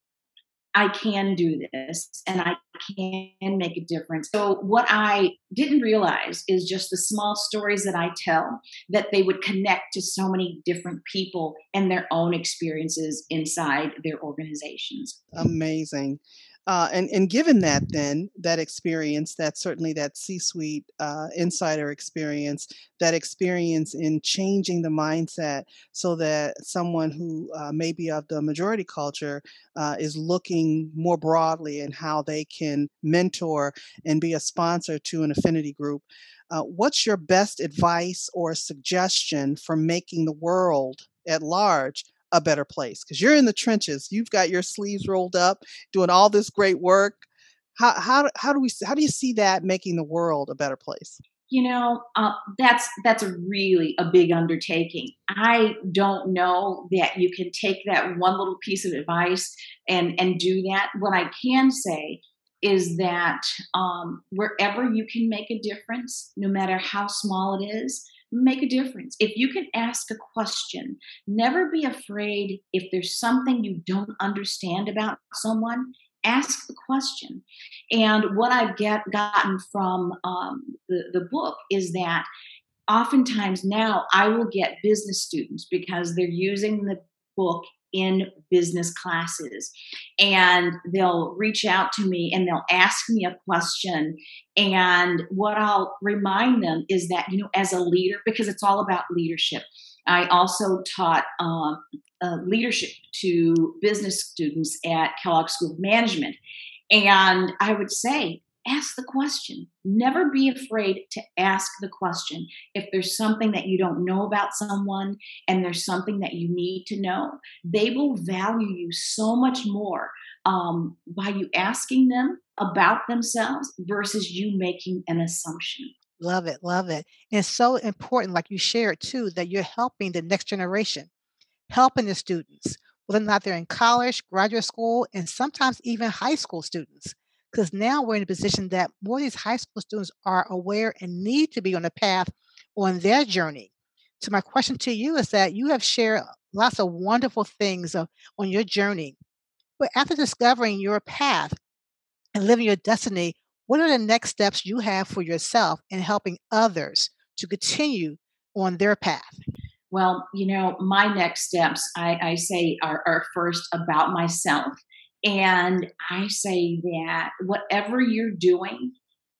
I 0.78 0.90
can 0.90 1.34
do 1.34 1.60
this 1.74 2.22
and 2.28 2.40
I 2.40 2.54
can 2.96 3.58
make 3.58 3.78
a 3.78 3.86
difference. 3.86 4.30
So, 4.32 4.60
what 4.62 4.86
I 4.90 5.32
didn't 5.52 5.82
realize 5.82 6.44
is 6.48 6.70
just 6.70 6.92
the 6.92 6.98
small 6.98 7.36
stories 7.36 7.84
that 7.86 7.96
I 7.96 8.12
tell 8.24 8.62
that 8.90 9.08
they 9.12 9.24
would 9.24 9.42
connect 9.42 9.94
to 9.94 10.04
so 10.04 10.30
many 10.30 10.62
different 10.66 11.02
people 11.12 11.56
and 11.74 11.90
their 11.90 12.06
own 12.12 12.36
experiences 12.36 13.26
inside 13.32 13.94
their 14.04 14.22
organizations. 14.22 15.20
Amazing. 15.36 16.20
Uh, 16.68 16.90
and 16.92 17.10
and 17.12 17.30
given 17.30 17.60
that 17.60 17.82
then 17.90 18.30
that 18.38 18.60
experience, 18.60 19.36
that 19.36 19.58
certainly 19.58 19.94
that 19.94 20.18
C-suite 20.18 20.84
uh, 21.00 21.28
insider 21.34 21.92
experience, 21.92 22.68
that 23.00 23.14
experience 23.14 23.96
in 23.96 24.20
changing 24.22 24.82
the 24.82 24.90
mindset 24.90 25.64
so 25.94 26.14
that 26.18 26.56
someone 26.62 27.10
who 27.10 27.50
uh, 27.56 27.72
may 27.72 27.94
be 27.94 28.12
of 28.12 28.28
the 28.28 28.42
majority 28.42 28.84
culture 28.84 29.42
uh, 29.78 29.96
is 29.98 30.18
looking 30.18 30.92
more 30.94 31.18
broadly 31.18 31.80
in 31.80 31.92
how 31.94 32.22
they 32.22 32.44
can 32.44 32.90
mentor 33.02 33.74
and 34.06 34.20
be 34.20 34.34
a 34.34 34.40
sponsor 34.40 35.00
to 35.00 35.24
an 35.24 35.32
affinity 35.32 35.72
group. 35.72 36.04
Uh, 36.52 36.62
what's 36.62 37.06
your 37.06 37.18
best 37.18 37.62
advice 37.62 38.30
or 38.34 38.54
suggestion 38.54 39.56
for 39.56 39.78
making 39.78 40.26
the 40.26 40.34
world 40.34 41.04
at 41.28 41.42
large 41.42 42.04
a 42.32 42.42
better 42.42 42.66
place 42.66 43.04
because 43.04 43.22
you're 43.22 43.36
in 43.36 43.46
the 43.46 43.54
trenches. 43.54 44.10
You've 44.12 44.30
got 44.30 44.50
your 44.50 44.62
sleeves 44.62 45.08
rolled 45.08 45.36
up, 45.36 45.63
doing 45.94 46.10
all 46.10 46.30
this 46.30 46.50
great 46.50 46.80
work. 46.80 47.16
How 47.78 48.00
how 48.00 48.30
how 48.36 48.54
do 48.54 48.60
we 48.60 48.70
how 48.86 48.96
do 48.96 49.02
you 49.02 49.08
see 49.08 49.34
that 49.34 49.63
making 49.63 49.96
the 49.96 50.04
world 50.04 50.50
a 50.50 50.56
better 50.56 50.78
place? 50.78 51.20
You 51.50 51.70
know, 51.70 52.02
uh, 52.18 52.34
that's 52.58 52.90
that's 53.04 53.24
really 53.24 53.96
a 54.00 54.06
big 54.12 54.32
undertaking. 54.32 55.10
I 55.30 55.76
don't 55.94 56.34
know 56.34 56.90
that 56.92 57.18
you 57.18 57.30
can 57.34 57.52
take 57.52 57.78
that 57.86 58.18
one 58.18 58.38
little 58.38 58.58
piece 58.62 58.84
of 58.86 58.92
advice 58.92 59.56
and 59.88 60.20
and 60.20 60.40
do 60.40 60.62
that. 60.63 60.90
What 61.00 61.13
I 61.13 61.30
can 61.42 61.72
say 61.72 62.22
is 62.62 62.98
that 62.98 63.42
um, 63.76 64.24
wherever 64.32 64.92
you 64.92 65.06
can 65.12 65.30
make 65.30 65.50
a 65.52 65.60
difference, 65.60 66.32
no 66.36 66.50
matter 66.50 66.78
how 66.78 67.08
small 67.08 67.60
it 67.62 67.66
is, 67.66 68.04
make 68.32 68.62
a 68.62 68.68
difference. 68.68 69.16
If 69.20 69.36
you 69.36 69.50
can 69.50 69.68
ask 69.74 70.12
a 70.12 70.16
question, 70.34 70.98
never 71.28 71.70
be 71.70 71.86
afraid 71.86 72.60
if 72.74 72.90
there's 72.92 73.18
something 73.20 73.63
you 73.63 73.82
don't 73.86 74.12
understand 74.20 74.90
about 74.90 75.20
someone, 75.34 75.94
ask 76.24 76.68
the 76.68 76.76
question. 76.88 77.42
And 77.92 78.36
what 78.36 78.52
I've 78.52 78.76
get, 78.76 79.02
gotten 79.12 79.60
from 79.72 80.13
um, 80.24 80.63
the, 80.90 81.04
the 81.13 81.28
book 81.32 81.58
is 81.72 81.94
that 81.94 82.26
oftentimes 82.90 83.63
now 83.63 84.06
I 84.13 84.28
will 84.28 84.48
get 84.52 84.78
business 84.84 85.22
students 85.22 85.68
because 85.70 86.16
they're 86.16 86.26
using 86.26 86.86
the 86.86 87.00
book 87.36 87.63
in 87.93 88.28
business 88.50 88.93
classes. 88.93 89.71
And 90.19 90.73
they'll 90.93 91.36
reach 91.38 91.65
out 91.65 91.91
to 91.93 92.06
me 92.06 92.32
and 92.34 92.47
they'll 92.47 92.63
ask 92.69 93.06
me 93.10 93.26
a 93.26 93.38
question. 93.47 94.17
And 94.56 95.23
what 95.30 95.58
i'll 95.58 95.95
remind 96.02 96.63
them 96.63 96.86
is 96.89 97.08
that 97.10 97.28
you 97.30 97.38
know 97.38 97.50
as 97.56 97.73
a 97.73 97.80
leader 97.80 98.17
because 98.26 98.47
it's 98.47 98.63
all 98.63 98.80
about 98.80 99.04
leadership. 99.12 99.63
I 100.08 100.26
also 100.28 100.82
taught 100.95 101.26
um, 101.39 101.84
uh, 102.21 102.38
leadership 102.45 102.89
to 103.21 103.76
business 103.82 104.23
students 104.23 104.80
at 104.86 105.12
kellogg 105.21 105.50
school 105.50 105.73
of 105.73 105.80
management. 105.80 106.36
And 106.89 107.52
i 107.60 107.73
would 107.73 107.91
say 107.91 108.41
ask 108.68 108.96
the 108.96 109.04
question. 109.04 109.68
Never 109.86 110.30
be 110.30 110.50
afraid 110.50 111.06
to 111.12 111.22
ask 111.38 111.72
the 111.82 111.90
question. 111.90 112.48
If 112.74 112.90
there's 112.92 113.16
something 113.16 113.52
that 113.52 113.68
you 113.68 113.78
don't 113.78 114.06
know 114.06 114.26
about 114.26 114.54
someone 114.54 115.18
and 115.48 115.64
there's 115.64 115.86
something 115.86 116.20
that 116.20 116.34
you 116.34 116.54
need 116.54 116.86
to 116.88 117.02
know, 117.02 117.40
they 117.64 117.92
will 117.92 118.16
value 118.16 118.70
you 118.70 118.92
so 118.92 119.36
much 119.36 119.66
more 119.66 120.12
um, 120.46 120.98
by 121.08 121.30
you 121.30 121.50
asking 121.56 122.10
them 122.10 122.40
about 122.58 123.02
themselves 123.08 123.74
versus 123.80 124.32
you 124.32 124.58
making 124.58 125.04
an 125.08 125.20
assumption. 125.20 125.90
Love 126.20 126.48
it, 126.48 126.58
love 126.64 126.90
it. 126.90 127.06
And 127.32 127.40
it's 127.40 127.48
so 127.48 127.76
important, 127.76 128.34
like 128.34 128.50
you 128.50 128.58
shared 128.58 129.00
too, 129.00 129.30
that 129.32 129.50
you're 129.50 129.64
helping 129.64 130.12
the 130.12 130.22
next 130.22 130.46
generation, 130.46 131.10
helping 131.70 132.06
the 132.06 132.16
students, 132.16 132.76
whether 133.06 133.24
or 133.24 133.28
not 133.28 133.44
they're 133.44 133.56
in 133.56 133.68
college, 133.68 134.24
graduate 134.32 134.64
school, 134.64 135.08
and 135.14 135.30
sometimes 135.30 135.80
even 135.84 136.10
high 136.10 136.36
school 136.36 136.62
students 136.62 137.14
because 137.52 137.74
now 137.74 138.04
we're 138.04 138.16
in 138.16 138.24
a 138.24 138.28
position 138.28 138.70
that 138.70 138.92
more 139.02 139.18
of 139.18 139.24
these 139.24 139.36
high 139.36 139.58
school 139.58 139.82
students 139.82 140.12
are 140.26 140.46
aware 140.50 140.94
and 141.02 141.24
need 141.24 141.52
to 141.54 141.62
be 141.62 141.76
on 141.76 141.86
a 141.86 141.92
path 141.92 142.30
on 142.76 143.00
their 143.00 143.26
journey. 143.26 143.72
So 144.22 144.32
my 144.32 144.42
question 144.42 144.78
to 144.80 144.92
you 144.92 145.16
is 145.16 145.30
that 145.30 145.54
you 145.54 145.70
have 145.70 145.84
shared 145.84 146.22
lots 146.54 146.80
of 146.80 146.92
wonderful 146.92 147.44
things 147.44 147.96
of, 147.96 148.08
on 148.38 148.50
your 148.50 148.64
journey. 148.64 149.16
But 149.80 149.90
after 149.96 150.16
discovering 150.16 150.80
your 150.80 151.00
path 151.00 151.54
and 152.34 152.48
living 152.48 152.66
your 152.66 152.76
destiny, 152.76 153.36
what 153.68 153.80
are 153.80 153.90
the 153.90 153.98
next 153.98 154.32
steps 154.32 154.66
you 154.66 154.80
have 154.80 155.08
for 155.08 155.22
yourself 155.22 155.80
in 155.90 156.00
helping 156.00 156.40
others 156.52 157.10
to 157.38 157.48
continue 157.48 158.18
on 158.56 158.78
their 158.78 158.96
path? 158.96 159.22
Well, 159.92 160.28
you 160.34 160.48
know, 160.48 160.76
my 160.80 161.14
next 161.14 161.48
steps, 161.48 161.90
I, 161.96 162.18
I 162.22 162.36
say, 162.36 162.78
are, 162.82 163.04
are 163.06 163.26
first 163.34 163.68
about 163.74 164.12
myself 164.12 164.74
and 165.28 165.88
I 166.10 166.28
say 166.30 166.80
that 166.84 167.32
whatever 167.46 168.00
you're 168.00 168.32
doing, 168.32 168.94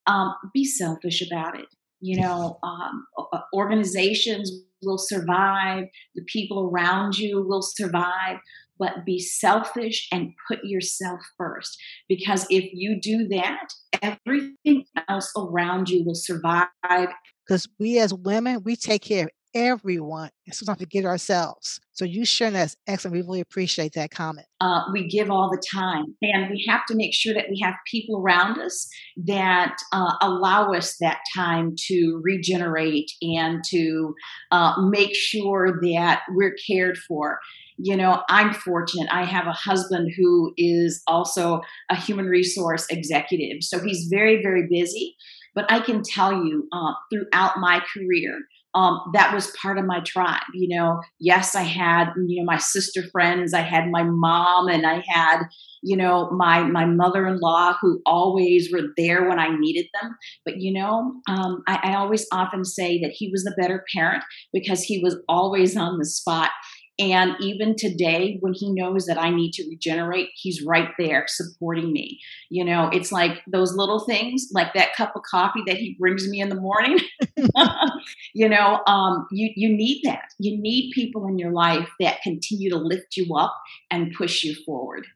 um, 0.06 0.34
be 0.52 0.64
selfish 0.64 1.26
about 1.26 1.58
it. 1.58 1.66
You 2.00 2.20
know, 2.20 2.58
um, 2.62 3.06
organizations 3.54 4.52
will 4.82 4.98
survive, 4.98 5.84
the 6.14 6.22
people 6.26 6.70
around 6.70 7.18
you 7.18 7.42
will 7.42 7.62
survive, 7.62 8.38
but 8.78 9.04
be 9.04 9.18
selfish 9.18 10.06
and 10.12 10.30
put 10.46 10.60
yourself 10.62 11.18
first. 11.36 11.76
Because 12.08 12.46
if 12.50 12.70
you 12.72 13.00
do 13.00 13.26
that, 13.28 13.68
everything 14.02 14.84
else 15.08 15.32
around 15.36 15.88
you 15.88 16.04
will 16.04 16.14
survive. 16.14 16.68
Because 17.46 17.66
we 17.80 17.98
as 17.98 18.14
women, 18.14 18.62
we 18.62 18.76
take 18.76 19.02
care 19.02 19.24
of 19.24 19.30
everyone 19.54 20.30
and 20.46 20.54
sometimes 20.54 20.80
forget 20.80 21.04
ourselves. 21.04 21.80
So 21.92 22.04
you 22.04 22.24
sharing 22.24 22.54
that 22.54 22.66
is 22.66 22.76
excellent. 22.86 23.16
We 23.16 23.22
really 23.22 23.40
appreciate 23.40 23.92
that 23.94 24.10
comment. 24.10 24.46
Uh, 24.60 24.82
we 24.92 25.08
give 25.08 25.30
all 25.30 25.50
the 25.50 25.62
time, 25.72 26.16
and 26.22 26.50
we 26.50 26.64
have 26.68 26.86
to 26.86 26.94
make 26.94 27.14
sure 27.14 27.34
that 27.34 27.46
we 27.48 27.60
have 27.60 27.74
people 27.90 28.20
around 28.20 28.58
us 28.58 28.88
that 29.16 29.76
uh, 29.92 30.14
allow 30.20 30.72
us 30.72 30.96
that 31.00 31.18
time 31.34 31.74
to 31.86 32.20
regenerate 32.22 33.10
and 33.22 33.62
to 33.70 34.14
uh, 34.50 34.74
make 34.82 35.14
sure 35.14 35.78
that 35.82 36.22
we're 36.30 36.56
cared 36.66 36.98
for 36.98 37.38
you 37.78 37.96
know, 37.96 38.22
I'm 38.28 38.52
fortunate. 38.52 39.08
I 39.10 39.24
have 39.24 39.46
a 39.46 39.52
husband 39.52 40.10
who 40.16 40.52
is 40.56 41.00
also 41.06 41.60
a 41.90 41.94
human 41.94 42.26
resource 42.26 42.86
executive. 42.90 43.62
So 43.62 43.78
he's 43.78 44.08
very, 44.10 44.42
very 44.42 44.66
busy. 44.68 45.16
But 45.54 45.70
I 45.70 45.80
can 45.80 46.02
tell 46.02 46.32
you 46.32 46.68
uh, 46.72 46.92
throughout 47.10 47.58
my 47.58 47.80
career, 47.94 48.40
um, 48.74 49.00
that 49.14 49.34
was 49.34 49.52
part 49.60 49.78
of 49.78 49.86
my 49.86 50.00
tribe. 50.00 50.42
You 50.52 50.76
know, 50.76 51.00
yes, 51.18 51.54
I 51.54 51.62
had 51.62 52.10
you 52.26 52.40
know 52.40 52.44
my 52.44 52.58
sister 52.58 53.02
friends, 53.10 53.54
I 53.54 53.62
had 53.62 53.90
my 53.90 54.02
mom, 54.02 54.68
and 54.68 54.86
I 54.86 55.02
had 55.08 55.44
you 55.82 55.96
know 55.96 56.30
my 56.30 56.62
my 56.62 56.84
mother-in-law 56.84 57.76
who 57.80 58.00
always 58.04 58.70
were 58.72 58.88
there 58.96 59.28
when 59.28 59.38
I 59.38 59.48
needed 59.56 59.86
them. 60.00 60.16
But 60.44 60.58
you 60.58 60.72
know, 60.72 61.14
um, 61.28 61.62
I, 61.66 61.80
I 61.82 61.94
always 61.96 62.26
often 62.32 62.64
say 62.64 63.00
that 63.00 63.12
he 63.12 63.30
was 63.30 63.44
the 63.44 63.56
better 63.58 63.84
parent 63.94 64.22
because 64.52 64.82
he 64.82 65.00
was 65.02 65.16
always 65.28 65.76
on 65.76 65.98
the 65.98 66.06
spot. 66.06 66.50
And 67.00 67.36
even 67.40 67.76
today, 67.76 68.38
when 68.40 68.54
he 68.54 68.72
knows 68.72 69.06
that 69.06 69.18
I 69.18 69.30
need 69.30 69.52
to 69.52 69.68
regenerate, 69.68 70.30
he's 70.34 70.64
right 70.64 70.88
there 70.98 71.26
supporting 71.28 71.92
me. 71.92 72.18
You 72.50 72.64
know, 72.64 72.88
it's 72.92 73.12
like 73.12 73.40
those 73.46 73.72
little 73.74 74.00
things, 74.00 74.48
like 74.52 74.74
that 74.74 74.96
cup 74.96 75.14
of 75.14 75.22
coffee 75.22 75.62
that 75.66 75.76
he 75.76 75.96
brings 75.98 76.28
me 76.28 76.40
in 76.40 76.48
the 76.48 76.56
morning. 76.56 76.98
you 78.34 78.48
know, 78.48 78.80
um, 78.88 79.28
you 79.30 79.50
you 79.54 79.68
need 79.68 80.02
that. 80.04 80.24
You 80.40 80.60
need 80.60 80.90
people 80.92 81.28
in 81.28 81.38
your 81.38 81.52
life 81.52 81.88
that 82.00 82.20
continue 82.22 82.68
to 82.70 82.78
lift 82.78 83.16
you 83.16 83.32
up 83.36 83.54
and 83.92 84.12
push 84.16 84.42
you 84.42 84.56
forward. 84.66 85.06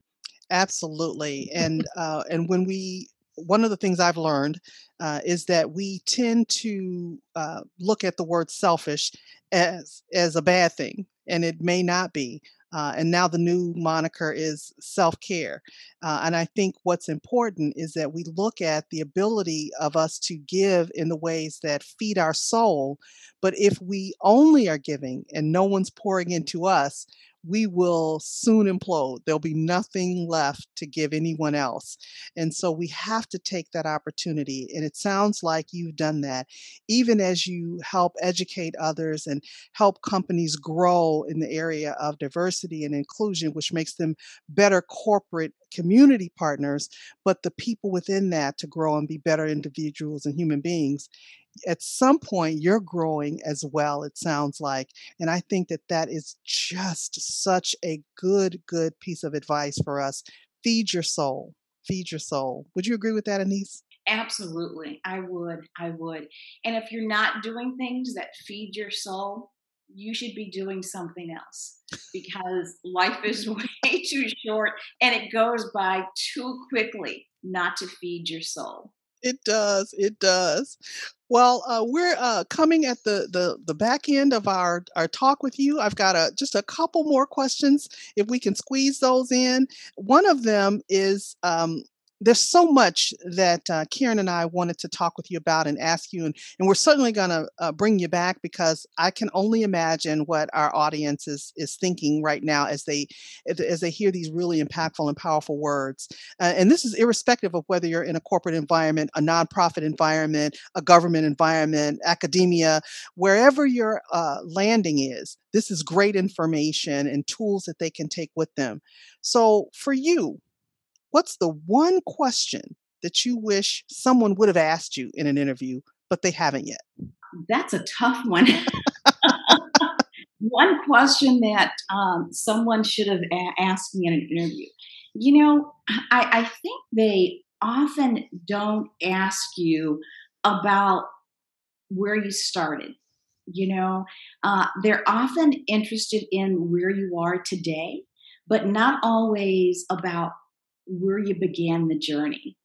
Absolutely, 0.50 1.50
and 1.52 1.84
uh, 1.96 2.22
and 2.30 2.48
when 2.48 2.64
we 2.64 3.08
one 3.34 3.64
of 3.64 3.70
the 3.70 3.76
things 3.76 3.98
I've 3.98 4.16
learned 4.16 4.60
uh, 5.00 5.20
is 5.24 5.46
that 5.46 5.72
we 5.72 6.00
tend 6.06 6.48
to 6.50 7.18
uh, 7.34 7.62
look 7.80 8.04
at 8.04 8.16
the 8.16 8.24
word 8.24 8.52
selfish 8.52 9.10
as 9.50 10.02
as 10.14 10.36
a 10.36 10.42
bad 10.42 10.72
thing 10.72 11.06
and 11.28 11.44
it 11.44 11.60
may 11.60 11.82
not 11.82 12.12
be. 12.12 12.42
Uh, 12.72 12.94
and 12.96 13.10
now 13.10 13.28
the 13.28 13.38
new 13.38 13.74
moniker 13.76 14.32
is 14.32 14.72
self 14.80 15.18
care. 15.20 15.62
Uh, 16.02 16.22
and 16.24 16.34
I 16.34 16.46
think 16.56 16.74
what's 16.84 17.08
important 17.08 17.74
is 17.76 17.92
that 17.92 18.14
we 18.14 18.24
look 18.34 18.62
at 18.62 18.88
the 18.90 19.02
ability 19.02 19.70
of 19.78 19.94
us 19.94 20.18
to 20.20 20.36
give 20.36 20.90
in 20.94 21.08
the 21.08 21.16
ways 21.16 21.60
that 21.62 21.82
feed 21.82 22.16
our 22.16 22.32
soul. 22.32 22.98
But 23.42 23.54
if 23.58 23.80
we 23.82 24.14
only 24.22 24.68
are 24.68 24.78
giving 24.78 25.26
and 25.34 25.52
no 25.52 25.64
one's 25.64 25.90
pouring 25.90 26.30
into 26.30 26.64
us, 26.64 27.06
we 27.46 27.66
will 27.66 28.20
soon 28.20 28.66
implode. 28.66 29.18
There'll 29.24 29.38
be 29.38 29.54
nothing 29.54 30.26
left 30.28 30.68
to 30.76 30.86
give 30.86 31.12
anyone 31.12 31.54
else. 31.54 31.96
And 32.36 32.54
so 32.54 32.70
we 32.70 32.88
have 32.88 33.28
to 33.30 33.38
take 33.38 33.70
that 33.72 33.86
opportunity. 33.86 34.68
And 34.74 34.84
it 34.84 34.96
sounds 34.96 35.42
like 35.42 35.66
you've 35.72 35.96
done 35.96 36.20
that, 36.22 36.46
even 36.88 37.20
as 37.20 37.46
you 37.46 37.80
help 37.82 38.14
educate 38.20 38.74
others 38.76 39.26
and 39.26 39.42
help 39.72 40.02
companies 40.02 40.56
grow 40.56 41.24
in 41.28 41.40
the 41.40 41.50
area 41.50 41.92
of 42.00 42.18
diversity 42.18 42.84
and 42.84 42.94
inclusion, 42.94 43.52
which 43.52 43.72
makes 43.72 43.94
them 43.94 44.14
better 44.48 44.82
corporate 44.82 45.52
community 45.74 46.30
partners, 46.36 46.88
but 47.24 47.42
the 47.42 47.50
people 47.50 47.90
within 47.90 48.30
that 48.30 48.58
to 48.58 48.66
grow 48.66 48.96
and 48.96 49.08
be 49.08 49.18
better 49.18 49.46
individuals 49.46 50.26
and 50.26 50.38
human 50.38 50.60
beings 50.60 51.08
at 51.66 51.82
some 51.82 52.18
point 52.18 52.60
you're 52.60 52.80
growing 52.80 53.40
as 53.44 53.64
well 53.72 54.02
it 54.02 54.16
sounds 54.16 54.60
like 54.60 54.88
and 55.20 55.30
i 55.30 55.40
think 55.40 55.68
that 55.68 55.86
that 55.88 56.08
is 56.08 56.36
just 56.44 57.42
such 57.42 57.74
a 57.84 58.00
good 58.16 58.62
good 58.66 58.98
piece 59.00 59.22
of 59.22 59.34
advice 59.34 59.78
for 59.84 60.00
us. 60.00 60.22
Feed 60.64 60.92
your 60.92 61.02
soul. 61.02 61.54
Feed 61.86 62.10
your 62.10 62.20
soul. 62.20 62.66
Would 62.74 62.86
you 62.86 62.94
agree 62.94 63.12
with 63.12 63.24
that 63.26 63.40
anise? 63.40 63.82
Absolutely 64.08 65.00
i 65.04 65.20
would 65.20 65.60
i 65.78 65.90
would 65.90 66.26
and 66.64 66.74
if 66.74 66.90
you're 66.90 67.06
not 67.06 67.40
doing 67.40 67.76
things 67.76 68.14
that 68.14 68.34
feed 68.44 68.74
your 68.74 68.90
soul 68.90 69.52
you 69.94 70.12
should 70.12 70.34
be 70.34 70.50
doing 70.50 70.82
something 70.82 71.30
else 71.30 71.82
because 72.12 72.78
life 72.84 73.18
is 73.24 73.48
way 73.48 74.02
too 74.10 74.26
short 74.44 74.72
and 75.00 75.14
it 75.14 75.30
goes 75.30 75.70
by 75.72 76.02
too 76.34 76.64
quickly 76.68 77.28
not 77.44 77.76
to 77.76 77.86
feed 78.00 78.28
your 78.28 78.40
soul 78.40 78.92
it 79.22 79.42
does. 79.44 79.94
It 79.96 80.18
does. 80.18 80.78
Well, 81.28 81.64
uh, 81.66 81.82
we're 81.86 82.14
uh, 82.18 82.44
coming 82.50 82.84
at 82.84 83.02
the, 83.04 83.26
the 83.32 83.56
the 83.64 83.74
back 83.74 84.08
end 84.08 84.34
of 84.34 84.46
our 84.46 84.84
our 84.96 85.08
talk 85.08 85.42
with 85.42 85.58
you. 85.58 85.80
I've 85.80 85.96
got 85.96 86.14
a 86.14 86.30
just 86.36 86.54
a 86.54 86.62
couple 86.62 87.04
more 87.04 87.26
questions 87.26 87.88
if 88.16 88.26
we 88.28 88.38
can 88.38 88.54
squeeze 88.54 88.98
those 88.98 89.32
in. 89.32 89.66
One 89.96 90.28
of 90.28 90.42
them 90.42 90.82
is 90.90 91.36
um, 91.42 91.84
there's 92.22 92.48
so 92.48 92.66
much 92.66 93.12
that 93.34 93.68
uh, 93.68 93.84
Karen 93.90 94.20
and 94.20 94.30
I 94.30 94.46
wanted 94.46 94.78
to 94.78 94.88
talk 94.88 95.16
with 95.16 95.30
you 95.30 95.38
about 95.38 95.66
and 95.66 95.78
ask 95.78 96.12
you, 96.12 96.24
and, 96.24 96.36
and 96.58 96.68
we're 96.68 96.74
certainly 96.74 97.10
going 97.10 97.30
to 97.30 97.48
uh, 97.58 97.72
bring 97.72 97.98
you 97.98 98.08
back 98.08 98.40
because 98.42 98.86
I 98.96 99.10
can 99.10 99.28
only 99.34 99.62
imagine 99.62 100.20
what 100.20 100.48
our 100.52 100.74
audience 100.74 101.26
is 101.26 101.52
is 101.56 101.76
thinking 101.76 102.22
right 102.22 102.42
now 102.42 102.66
as 102.66 102.84
they 102.84 103.08
as 103.46 103.80
they 103.80 103.90
hear 103.90 104.12
these 104.12 104.30
really 104.30 104.62
impactful 104.62 105.08
and 105.08 105.16
powerful 105.16 105.58
words. 105.58 106.08
Uh, 106.40 106.54
and 106.56 106.70
this 106.70 106.84
is 106.84 106.94
irrespective 106.94 107.54
of 107.54 107.64
whether 107.66 107.88
you're 107.88 108.04
in 108.04 108.16
a 108.16 108.20
corporate 108.20 108.54
environment, 108.54 109.10
a 109.16 109.20
nonprofit 109.20 109.82
environment, 109.82 110.56
a 110.76 110.82
government 110.82 111.26
environment, 111.26 111.98
academia, 112.04 112.80
wherever 113.16 113.66
your 113.66 114.00
uh, 114.12 114.38
landing 114.44 115.00
is. 115.00 115.36
This 115.52 115.70
is 115.70 115.82
great 115.82 116.16
information 116.16 117.06
and 117.06 117.26
tools 117.26 117.64
that 117.64 117.78
they 117.78 117.90
can 117.90 118.08
take 118.08 118.30
with 118.36 118.54
them. 118.54 118.80
So 119.20 119.68
for 119.74 119.92
you, 119.92 120.40
What's 121.12 121.36
the 121.36 121.50
one 121.66 122.00
question 122.06 122.74
that 123.02 123.24
you 123.24 123.36
wish 123.36 123.84
someone 123.88 124.34
would 124.36 124.48
have 124.48 124.56
asked 124.56 124.96
you 124.96 125.10
in 125.14 125.26
an 125.26 125.36
interview, 125.36 125.82
but 126.08 126.22
they 126.22 126.30
haven't 126.30 126.66
yet? 126.66 126.80
That's 127.48 127.74
a 127.74 127.84
tough 127.84 128.24
one. 128.24 128.46
one 130.38 130.82
question 130.84 131.40
that 131.40 131.74
um, 131.92 132.28
someone 132.32 132.82
should 132.82 133.08
have 133.08 133.20
a- 133.30 133.60
asked 133.60 133.94
me 133.94 134.06
in 134.06 134.14
an 134.14 134.28
interview. 134.30 134.66
You 135.14 135.42
know, 135.42 135.72
I, 136.10 136.28
I 136.32 136.44
think 136.44 136.80
they 136.96 137.40
often 137.60 138.24
don't 138.48 138.88
ask 139.04 139.42
you 139.58 140.00
about 140.44 141.04
where 141.90 142.16
you 142.16 142.30
started. 142.30 142.92
You 143.46 143.74
know, 143.74 144.04
uh, 144.42 144.66
they're 144.82 145.02
often 145.06 145.52
interested 145.68 146.24
in 146.32 146.70
where 146.72 146.88
you 146.90 147.18
are 147.18 147.42
today, 147.42 148.04
but 148.46 148.66
not 148.66 149.00
always 149.02 149.84
about 149.90 150.32
where 150.86 151.18
you 151.18 151.34
began 151.38 151.88
the 151.88 151.98
journey 151.98 152.56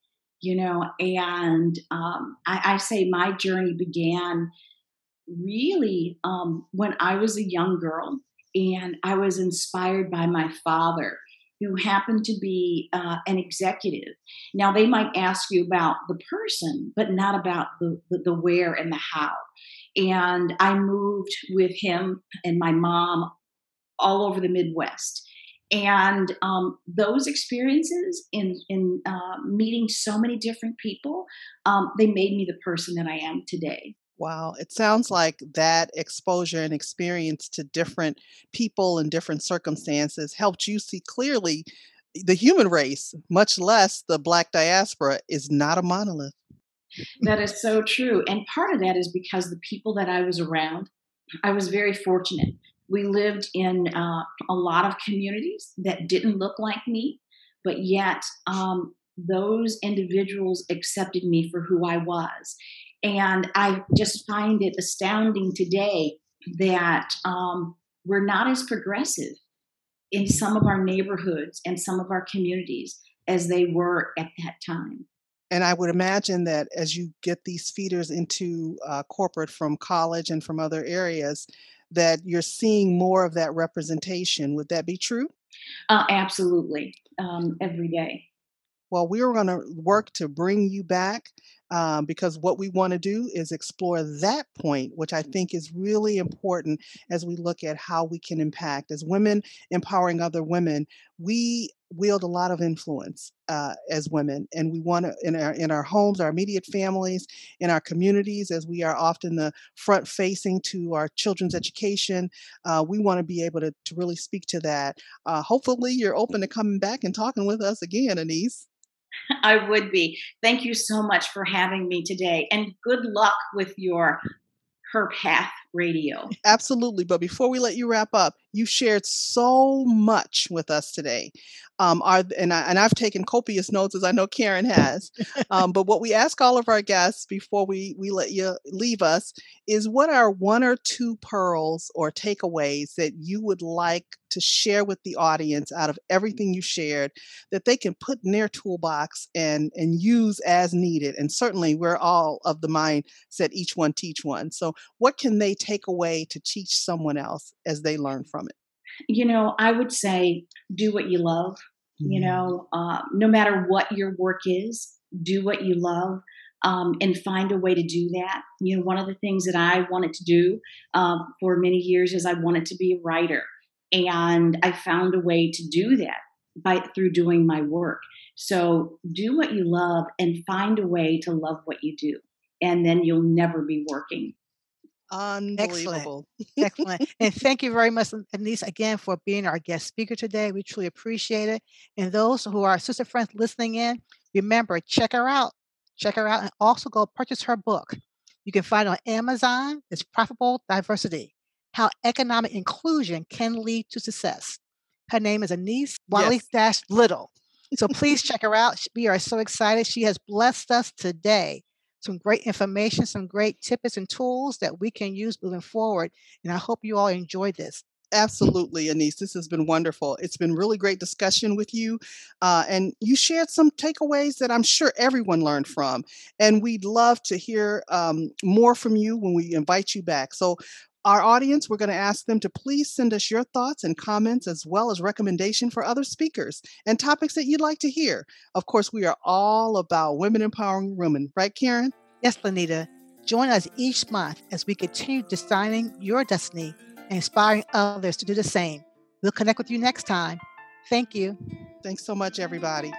you 0.42 0.56
know 0.56 0.86
and 1.00 1.80
um, 1.92 2.38
I, 2.46 2.62
I, 2.74 2.78
say 2.78 3.10
my 3.10 3.32
journey 3.32 3.74
began 3.78 4.52
really 5.28 6.20
um, 6.24 6.66
when 6.72 6.96
i 7.00 7.16
was 7.16 7.38
a 7.38 7.44
young 7.44 7.80
girl 7.80 8.20
and 8.56 8.98
i 9.04 9.16
was 9.16 9.40
inspired 9.40 10.12
by 10.12 10.26
my 10.26 10.52
father 10.64 11.18
who 11.60 11.76
happened 11.76 12.24
to 12.26 12.38
be 12.40 12.90
uh, 12.94 13.18
an 13.26 13.38
executive. 13.38 14.14
Now 14.54 14.72
they 14.72 14.86
might 14.86 15.16
ask 15.16 15.48
you 15.50 15.66
about 15.66 15.96
the 16.08 16.20
person 16.30 16.94
but 16.96 17.12
not 17.12 17.40
about 17.40 17.68
the, 17.80 18.00
the, 18.10 18.20
the 18.26 18.34
where 18.34 18.74
and 18.74 18.92
the 18.92 19.00
how. 19.14 19.32
And 19.96 20.54
i 20.60 20.78
moved 20.78 21.36
with 21.52 21.72
him 21.76 22.22
and 22.44 22.60
my 22.60 22.72
mom 22.72 23.32
all 24.00 24.28
over 24.28 24.40
the 24.40 24.48
midwest 24.48 25.27
and 25.72 26.36
um, 26.42 26.78
those 26.88 27.28
experiences 27.28 28.28
in 28.32 28.60
in 28.70 29.02
uh, 29.06 29.42
meeting 29.46 29.88
so 29.88 30.18
many 30.18 30.38
different 30.38 30.78
people 30.78 31.26
um, 31.66 31.92
they 31.98 32.08
made 32.08 32.36
me 32.36 32.46
the 32.48 32.58
person 32.64 32.96
that 32.96 33.08
i 33.08 33.18
am 33.18 33.44
today 33.48 33.96
Wow, 34.20 34.56
it 34.60 34.72
sounds 34.72 35.12
like 35.12 35.44
that 35.54 35.92
exposure 35.94 36.64
and 36.64 36.74
experience 36.74 37.48
to 37.50 37.64
different 37.64 38.20
people 38.52 38.98
and 38.98 39.12
different 39.12 39.44
circumstances 39.44 40.34
helped 40.34 40.66
you 40.66 40.80
see 40.80 41.02
clearly 41.06 41.64
the 42.16 42.34
human 42.34 42.70
race, 42.70 43.14
much 43.30 43.60
less 43.60 44.04
the 44.08 44.18
Black 44.18 44.52
diaspora, 44.52 45.20
is 45.30 45.52
not 45.52 45.78
a 45.78 45.84
monolith. 45.84 46.34
that 47.22 47.40
is 47.40 47.62
so 47.62 47.84
true. 47.84 48.24
And 48.28 48.46
part 48.54 48.74
of 48.74 48.80
that 48.82 48.96
is 48.96 49.12
because 49.12 49.50
the 49.50 49.60
people 49.70 49.94
that 49.96 50.10
I 50.10 50.22
was 50.22 50.40
around, 50.40 50.90
I 51.44 51.52
was 51.52 51.68
very 51.68 51.94
fortunate 51.94 52.56
we 52.90 53.04
lived 53.04 53.50
in 53.54 53.88
uh, 53.94 54.24
a 54.50 54.54
lot 54.54 54.86
of 54.86 54.98
communities 55.04 55.74
that 55.78 56.08
didn't 56.08 56.38
look 56.38 56.58
like 56.60 56.88
me, 56.88 57.20
but 57.64 57.84
yet 57.84 58.24
um, 58.48 58.96
those 59.18 59.78
individuals 59.84 60.66
accepted 60.70 61.24
me 61.24 61.50
for 61.50 61.62
who 61.62 61.86
I 61.86 61.98
was. 61.98 62.56
And 63.04 63.50
I 63.56 63.84
just 63.96 64.26
find 64.28 64.62
it 64.62 64.76
astounding 64.78 65.54
today 65.56 66.18
that 66.58 67.10
um, 67.26 67.76
we're 68.06 68.26
not 68.26 68.48
as 68.48 68.64
progressive 68.64 69.34
in 70.12 70.28
some 70.28 70.56
of 70.56 70.66
our 70.66 70.84
neighborhoods 70.84 71.62
and 71.66 71.80
some 71.80 72.00
of 72.00 72.10
our 72.12 72.26
communities 72.32 73.00
as 73.28 73.50
they 73.50 73.66
were 73.66 74.14
at 74.18 74.30
that 74.44 74.56
time. 74.66 75.06
And 75.50 75.64
I 75.64 75.74
would 75.74 75.90
imagine 75.90 76.44
that 76.46 76.68
as 76.76 76.96
you 76.96 77.14
get 77.24 77.46
these 77.46 77.70
feeders 77.70 78.12
into 78.12 78.78
uh, 78.86 79.04
corporate 79.04 79.50
from 79.50 79.78
college 79.78 80.30
and 80.30 80.44
from 80.44 80.60
other 80.60 80.84
areas, 80.86 81.48
that 81.92 82.22
you're 82.26 82.42
seeing 82.42 82.98
more 82.98 83.26
of 83.26 83.34
that 83.36 83.54
representation. 83.54 84.56
Would 84.56 84.70
that 84.70 84.86
be 84.86 84.98
true? 84.98 85.30
Uh, 85.90 86.06
absolutely, 86.10 86.96
um, 87.20 87.58
every 87.62 87.88
day. 87.88 88.26
Well, 88.90 89.08
we're 89.08 89.34
going 89.34 89.48
to 89.48 89.62
work 89.76 90.12
to 90.14 90.30
bring 90.30 90.70
you 90.70 90.84
back 90.84 91.30
um, 91.72 92.06
because 92.06 92.40
what 92.40 92.58
we 92.58 92.70
want 92.70 92.94
to 92.94 93.00
do 93.00 93.30
is 93.34 93.52
explore 93.52 94.02
that 94.22 94.46
point, 94.58 94.94
which 94.96 95.12
I 95.12 95.22
think 95.22 95.54
is 95.54 95.74
really 95.74 96.18
important 96.18 96.80
as 97.10 97.26
we 97.26 97.36
look 97.36 97.64
at 97.64 97.78
how 97.78 98.06
we 98.06 98.20
can 98.20 98.40
impact. 98.40 98.92
As 98.92 99.04
women 99.04 99.44
empowering 99.72 100.22
other 100.22 100.42
women, 100.44 100.88
we 101.20 101.70
wield 101.96 102.24
a 102.24 102.28
lot 102.28 102.52
of 102.52 102.62
influence 102.62 103.32
uh, 103.48 103.74
as 103.90 104.10
women, 104.10 104.48
and 104.54 104.72
we 104.72 104.80
want 104.80 105.06
to 105.06 105.16
in 105.22 105.36
our 105.36 105.54
in 105.54 105.72
our 105.72 105.84
homes, 105.84 106.20
our 106.20 106.30
immediate 106.30 106.66
families, 106.66 107.26
in 107.60 107.70
our 107.70 107.80
communities, 107.80 108.52
as 108.52 108.68
we 108.68 108.84
are 108.84 108.96
often 108.96 109.36
the 109.36 109.52
front 109.76 110.08
facing 110.08 110.62
to 110.62 110.94
our 110.94 111.08
children's 111.16 111.56
education. 111.56 112.30
Uh, 112.66 112.84
we 112.88 113.00
want 113.00 113.20
to 113.20 113.24
be 113.24 113.44
able 113.44 113.62
to 113.62 113.74
to 113.86 113.96
really 113.96 114.16
speak 114.16 114.44
to 114.48 114.60
that. 114.60 114.98
Uh, 115.26 115.42
hopefully, 115.42 115.94
you're 115.94 116.18
open 116.18 116.42
to 116.42 116.48
coming 116.48 116.80
back 116.80 117.04
and 117.04 117.16
talking 117.16 117.46
with 117.46 117.62
us 117.62 117.82
again, 117.82 118.18
Anise. 118.18 118.68
I 119.44 119.68
would 119.70 119.92
be. 119.92 120.20
Thank 120.44 120.64
you 120.64 120.74
so 120.74 121.02
much 121.02 121.30
for 121.30 121.44
having 121.46 121.88
me 121.88 122.04
today, 122.04 122.48
and 122.52 122.74
good 122.84 123.06
luck 123.06 123.38
with 123.54 123.74
your 123.78 124.20
Her 124.92 125.10
Path 125.22 125.52
Radio. 125.74 126.30
Absolutely. 126.46 127.04
But 127.04 127.22
before 127.22 127.50
we 127.50 127.60
let 127.60 127.76
you 127.76 127.90
wrap 127.90 128.10
up, 128.14 128.36
you 128.54 128.66
shared 128.66 129.06
so 129.06 129.86
much 129.86 130.48
with 130.50 130.70
us 130.72 130.92
today. 130.92 131.32
Um, 131.80 132.02
are, 132.04 132.24
and, 132.36 132.52
I, 132.52 132.62
and 132.62 132.80
I've 132.80 132.96
taken 132.96 133.24
copious 133.24 133.72
notes 133.72 133.94
as 133.94 134.04
I 134.04 134.12
know 134.12 134.26
Karen 134.26 134.66
has. 134.66 135.12
Um, 135.52 135.72
but 135.72 135.86
what 135.86 136.02
we 136.02 136.12
ask 136.12 136.42
all 136.42 136.58
of 136.58 136.68
our 136.68 136.82
guests 136.82 137.28
before 137.28 137.68
we, 137.68 137.96
we 138.00 138.10
let 138.10 138.32
you 138.32 138.58
leave 138.66 139.04
us 139.04 139.32
is 139.68 139.88
what 139.88 140.10
are 140.10 140.32
one 140.32 140.64
or 140.64 140.76
two 140.76 141.18
pearls 141.18 141.92
or 141.94 142.12
takeaways 142.12 142.96
that 142.96 143.14
you 143.20 143.44
would 143.44 143.62
like 143.62 144.06
to 144.32 144.42
share 144.42 144.84
with 144.84 145.00
the 145.04 145.16
audience 145.16 145.72
out 145.72 145.90
of 145.90 146.00
everything 146.10 146.54
you 146.54 146.62
shared 146.62 147.12
that 147.52 147.66
they 147.66 147.78
can 147.78 147.96
put 148.00 148.20
in 148.24 148.32
their 148.32 148.50
toolbox 148.50 149.28
and, 149.36 149.72
and 149.76 150.02
use 150.02 150.40
as 150.42 150.74
needed? 150.74 151.16
And 151.16 151.32
certainly 151.32 151.76
we're 151.76 151.98
all 151.98 152.40
of 152.44 152.62
the 152.62 152.68
mindset 152.68 153.52
each 153.52 153.78
one 153.78 153.94
teach 153.94 154.26
one. 154.26 154.52
So 154.52 154.74
what 154.98 155.18
can 155.18 155.38
they 155.38 155.54
take 155.60 155.88
away 155.88 156.26
to 156.30 156.40
teach 156.40 156.76
someone 156.76 157.18
else 157.18 157.54
as 157.66 157.82
they 157.82 157.98
learn 157.98 158.24
from 158.24 158.48
it? 158.48 158.56
You 159.08 159.26
know, 159.26 159.56
I 159.60 159.72
would 159.72 159.92
say 159.92 160.46
do 160.74 160.94
what 160.94 161.10
you 161.10 161.20
love. 161.20 161.58
Mm-hmm. 162.02 162.12
You 162.12 162.22
know, 162.22 162.68
uh, 162.72 163.02
no 163.14 163.28
matter 163.28 163.66
what 163.68 163.92
your 163.92 164.16
work 164.18 164.42
is, 164.46 164.94
do 165.22 165.44
what 165.44 165.64
you 165.64 165.76
love. 165.78 166.22
Um, 166.64 166.96
and 167.02 167.16
find 167.16 167.52
a 167.52 167.58
way 167.58 167.76
to 167.76 167.84
do 167.84 168.10
that. 168.14 168.42
You 168.62 168.78
know, 168.78 168.84
one 168.84 168.98
of 168.98 169.06
the 169.06 169.14
things 169.14 169.46
that 169.46 169.56
I 169.56 169.86
wanted 169.92 170.12
to 170.14 170.24
do 170.24 170.60
um, 170.96 171.36
for 171.40 171.58
many 171.58 171.78
years 171.78 172.14
is 172.14 172.26
I 172.26 172.34
wanted 172.34 172.66
to 172.66 172.76
be 172.76 172.94
a 172.94 173.02
writer, 173.04 173.44
and 173.92 174.58
I 174.64 174.72
found 174.72 175.14
a 175.14 175.20
way 175.20 175.52
to 175.52 175.68
do 175.70 175.98
that 175.98 176.18
by 176.56 176.84
through 176.96 177.12
doing 177.12 177.46
my 177.46 177.62
work. 177.62 178.00
So 178.34 178.98
do 179.14 179.38
what 179.38 179.54
you 179.54 179.66
love 179.66 180.06
and 180.18 180.44
find 180.48 180.80
a 180.80 180.88
way 180.88 181.20
to 181.26 181.32
love 181.32 181.58
what 181.66 181.84
you 181.84 181.96
do, 181.96 182.20
and 182.60 182.84
then 182.84 183.04
you'll 183.04 183.22
never 183.22 183.62
be 183.62 183.86
working. 183.88 184.34
Unbelievable. 185.12 186.28
Excellent. 186.40 186.48
Excellent. 186.58 187.10
and 187.20 187.34
thank 187.34 187.64
you 187.64 187.72
very 187.72 187.90
much, 187.90 188.14
Anise, 188.34 188.64
again 188.64 188.98
for 188.98 189.18
being 189.26 189.48
our 189.48 189.60
guest 189.60 189.88
speaker 189.88 190.16
today. 190.16 190.52
We 190.52 190.64
truly 190.64 190.88
appreciate 190.88 191.50
it. 191.50 191.62
And 191.98 192.12
those 192.12 192.44
who 192.46 192.64
are 192.64 192.78
sister 192.80 193.06
friends 193.06 193.30
listening 193.34 193.76
in, 193.76 194.02
remember, 194.34 194.80
check 194.80 195.14
her 195.14 195.28
out. 195.28 195.54
Check 195.98 196.16
her 196.16 196.28
out 196.28 196.42
and 196.42 196.52
also 196.60 196.90
go 196.90 197.06
purchase 197.06 197.44
her 197.44 197.58
book. 197.58 197.96
You 198.46 198.52
can 198.52 198.64
find 198.64 198.88
it 198.88 198.92
on 198.92 198.98
Amazon. 199.06 199.82
It's 199.92 200.04
Profitable 200.04 200.62
Diversity 200.70 201.36
How 201.74 201.90
Economic 202.04 202.54
Inclusion 202.54 203.26
Can 203.30 203.54
Lead 203.54 203.88
to 203.92 204.00
Success. 204.00 204.60
Her 205.10 205.20
name 205.20 205.42
is 205.42 205.52
Anise 205.52 205.98
Wiley 206.10 206.42
Dash 206.52 206.82
Little. 206.90 207.32
So 207.76 207.88
please 207.94 208.22
check 208.22 208.42
her 208.44 208.56
out. 208.56 208.80
We 208.96 209.08
are 209.08 209.20
so 209.20 209.40
excited. 209.40 209.88
She 209.88 210.04
has 210.04 210.18
blessed 210.18 210.72
us 210.72 210.92
today 210.98 211.64
some 212.00 212.18
great 212.18 212.42
information, 212.42 213.06
some 213.06 213.28
great 213.28 213.62
tips 213.62 213.98
and 213.98 214.10
tools 214.10 214.58
that 214.58 214.80
we 214.80 214.92
can 214.92 215.16
use 215.16 215.38
moving 215.42 215.62
forward. 215.62 216.12
And 216.44 216.54
I 216.54 216.58
hope 216.58 216.80
you 216.84 216.98
all 216.98 217.08
enjoyed 217.08 217.56
this. 217.56 217.84
Absolutely, 218.14 218.90
Anise. 218.90 219.16
This 219.16 219.34
has 219.34 219.50
been 219.50 219.66
wonderful. 219.66 220.16
It's 220.22 220.38
been 220.38 220.56
really 220.56 220.78
great 220.78 220.98
discussion 221.00 221.58
with 221.58 221.74
you. 221.74 222.00
Uh, 222.42 222.64
and 222.70 222.94
you 223.02 223.18
shared 223.18 223.50
some 223.50 223.70
takeaways 223.72 224.38
that 224.38 224.50
I'm 224.50 224.64
sure 224.64 224.94
everyone 224.98 225.42
learned 225.42 225.68
from. 225.68 226.06
And 226.40 226.64
we'd 226.64 226.86
love 226.86 227.22
to 227.24 227.36
hear 227.36 227.84
um, 227.90 228.30
more 228.44 228.76
from 228.76 228.96
you 228.96 229.18
when 229.18 229.34
we 229.34 229.54
invite 229.54 229.94
you 229.94 230.04
back. 230.04 230.34
So 230.34 230.56
our 231.06 231.22
audience, 231.22 231.70
we're 231.70 231.78
going 231.78 231.90
to 231.90 231.96
ask 231.96 232.26
them 232.26 232.40
to 232.42 232.50
please 232.50 232.92
send 232.92 233.14
us 233.14 233.32
your 233.32 233.44
thoughts 233.44 233.84
and 233.84 233.98
comments 233.98 234.48
as 234.48 234.66
well 234.66 234.92
as 234.92 235.00
recommendation 235.00 235.70
for 235.70 235.86
other 235.86 236.04
speakers 236.04 236.62
and 236.86 237.00
topics 237.00 237.34
that 237.36 237.46
you'd 237.46 237.62
like 237.62 237.80
to 237.80 237.90
hear. 237.90 238.26
Of 238.56 238.66
course, 238.66 238.92
we 238.92 239.06
are 239.06 239.18
all 239.24 239.78
about 239.78 240.18
women 240.18 240.42
empowering 240.42 240.98
women, 240.98 241.32
right, 241.36 241.54
Karen? 241.54 241.92
Yes, 242.22 242.38
Lanita. 242.38 242.88
Join 243.26 243.50
us 243.50 243.68
each 243.78 244.10
month 244.10 244.42
as 244.52 244.66
we 244.66 244.76
continue 244.76 245.22
designing 245.24 245.94
your 246.00 246.24
destiny 246.24 246.74
and 246.96 247.14
inspiring 247.14 247.64
others 247.74 248.18
to 248.18 248.26
do 248.26 248.34
the 248.34 248.44
same. 248.44 248.84
We'll 249.22 249.32
connect 249.32 249.58
with 249.58 249.72
you 249.72 249.78
next 249.78 250.04
time. 250.04 250.40
Thank 250.90 251.16
you. 251.16 251.38
Thanks 251.84 252.06
so 252.06 252.16
much, 252.16 252.40
everybody. 252.40 252.92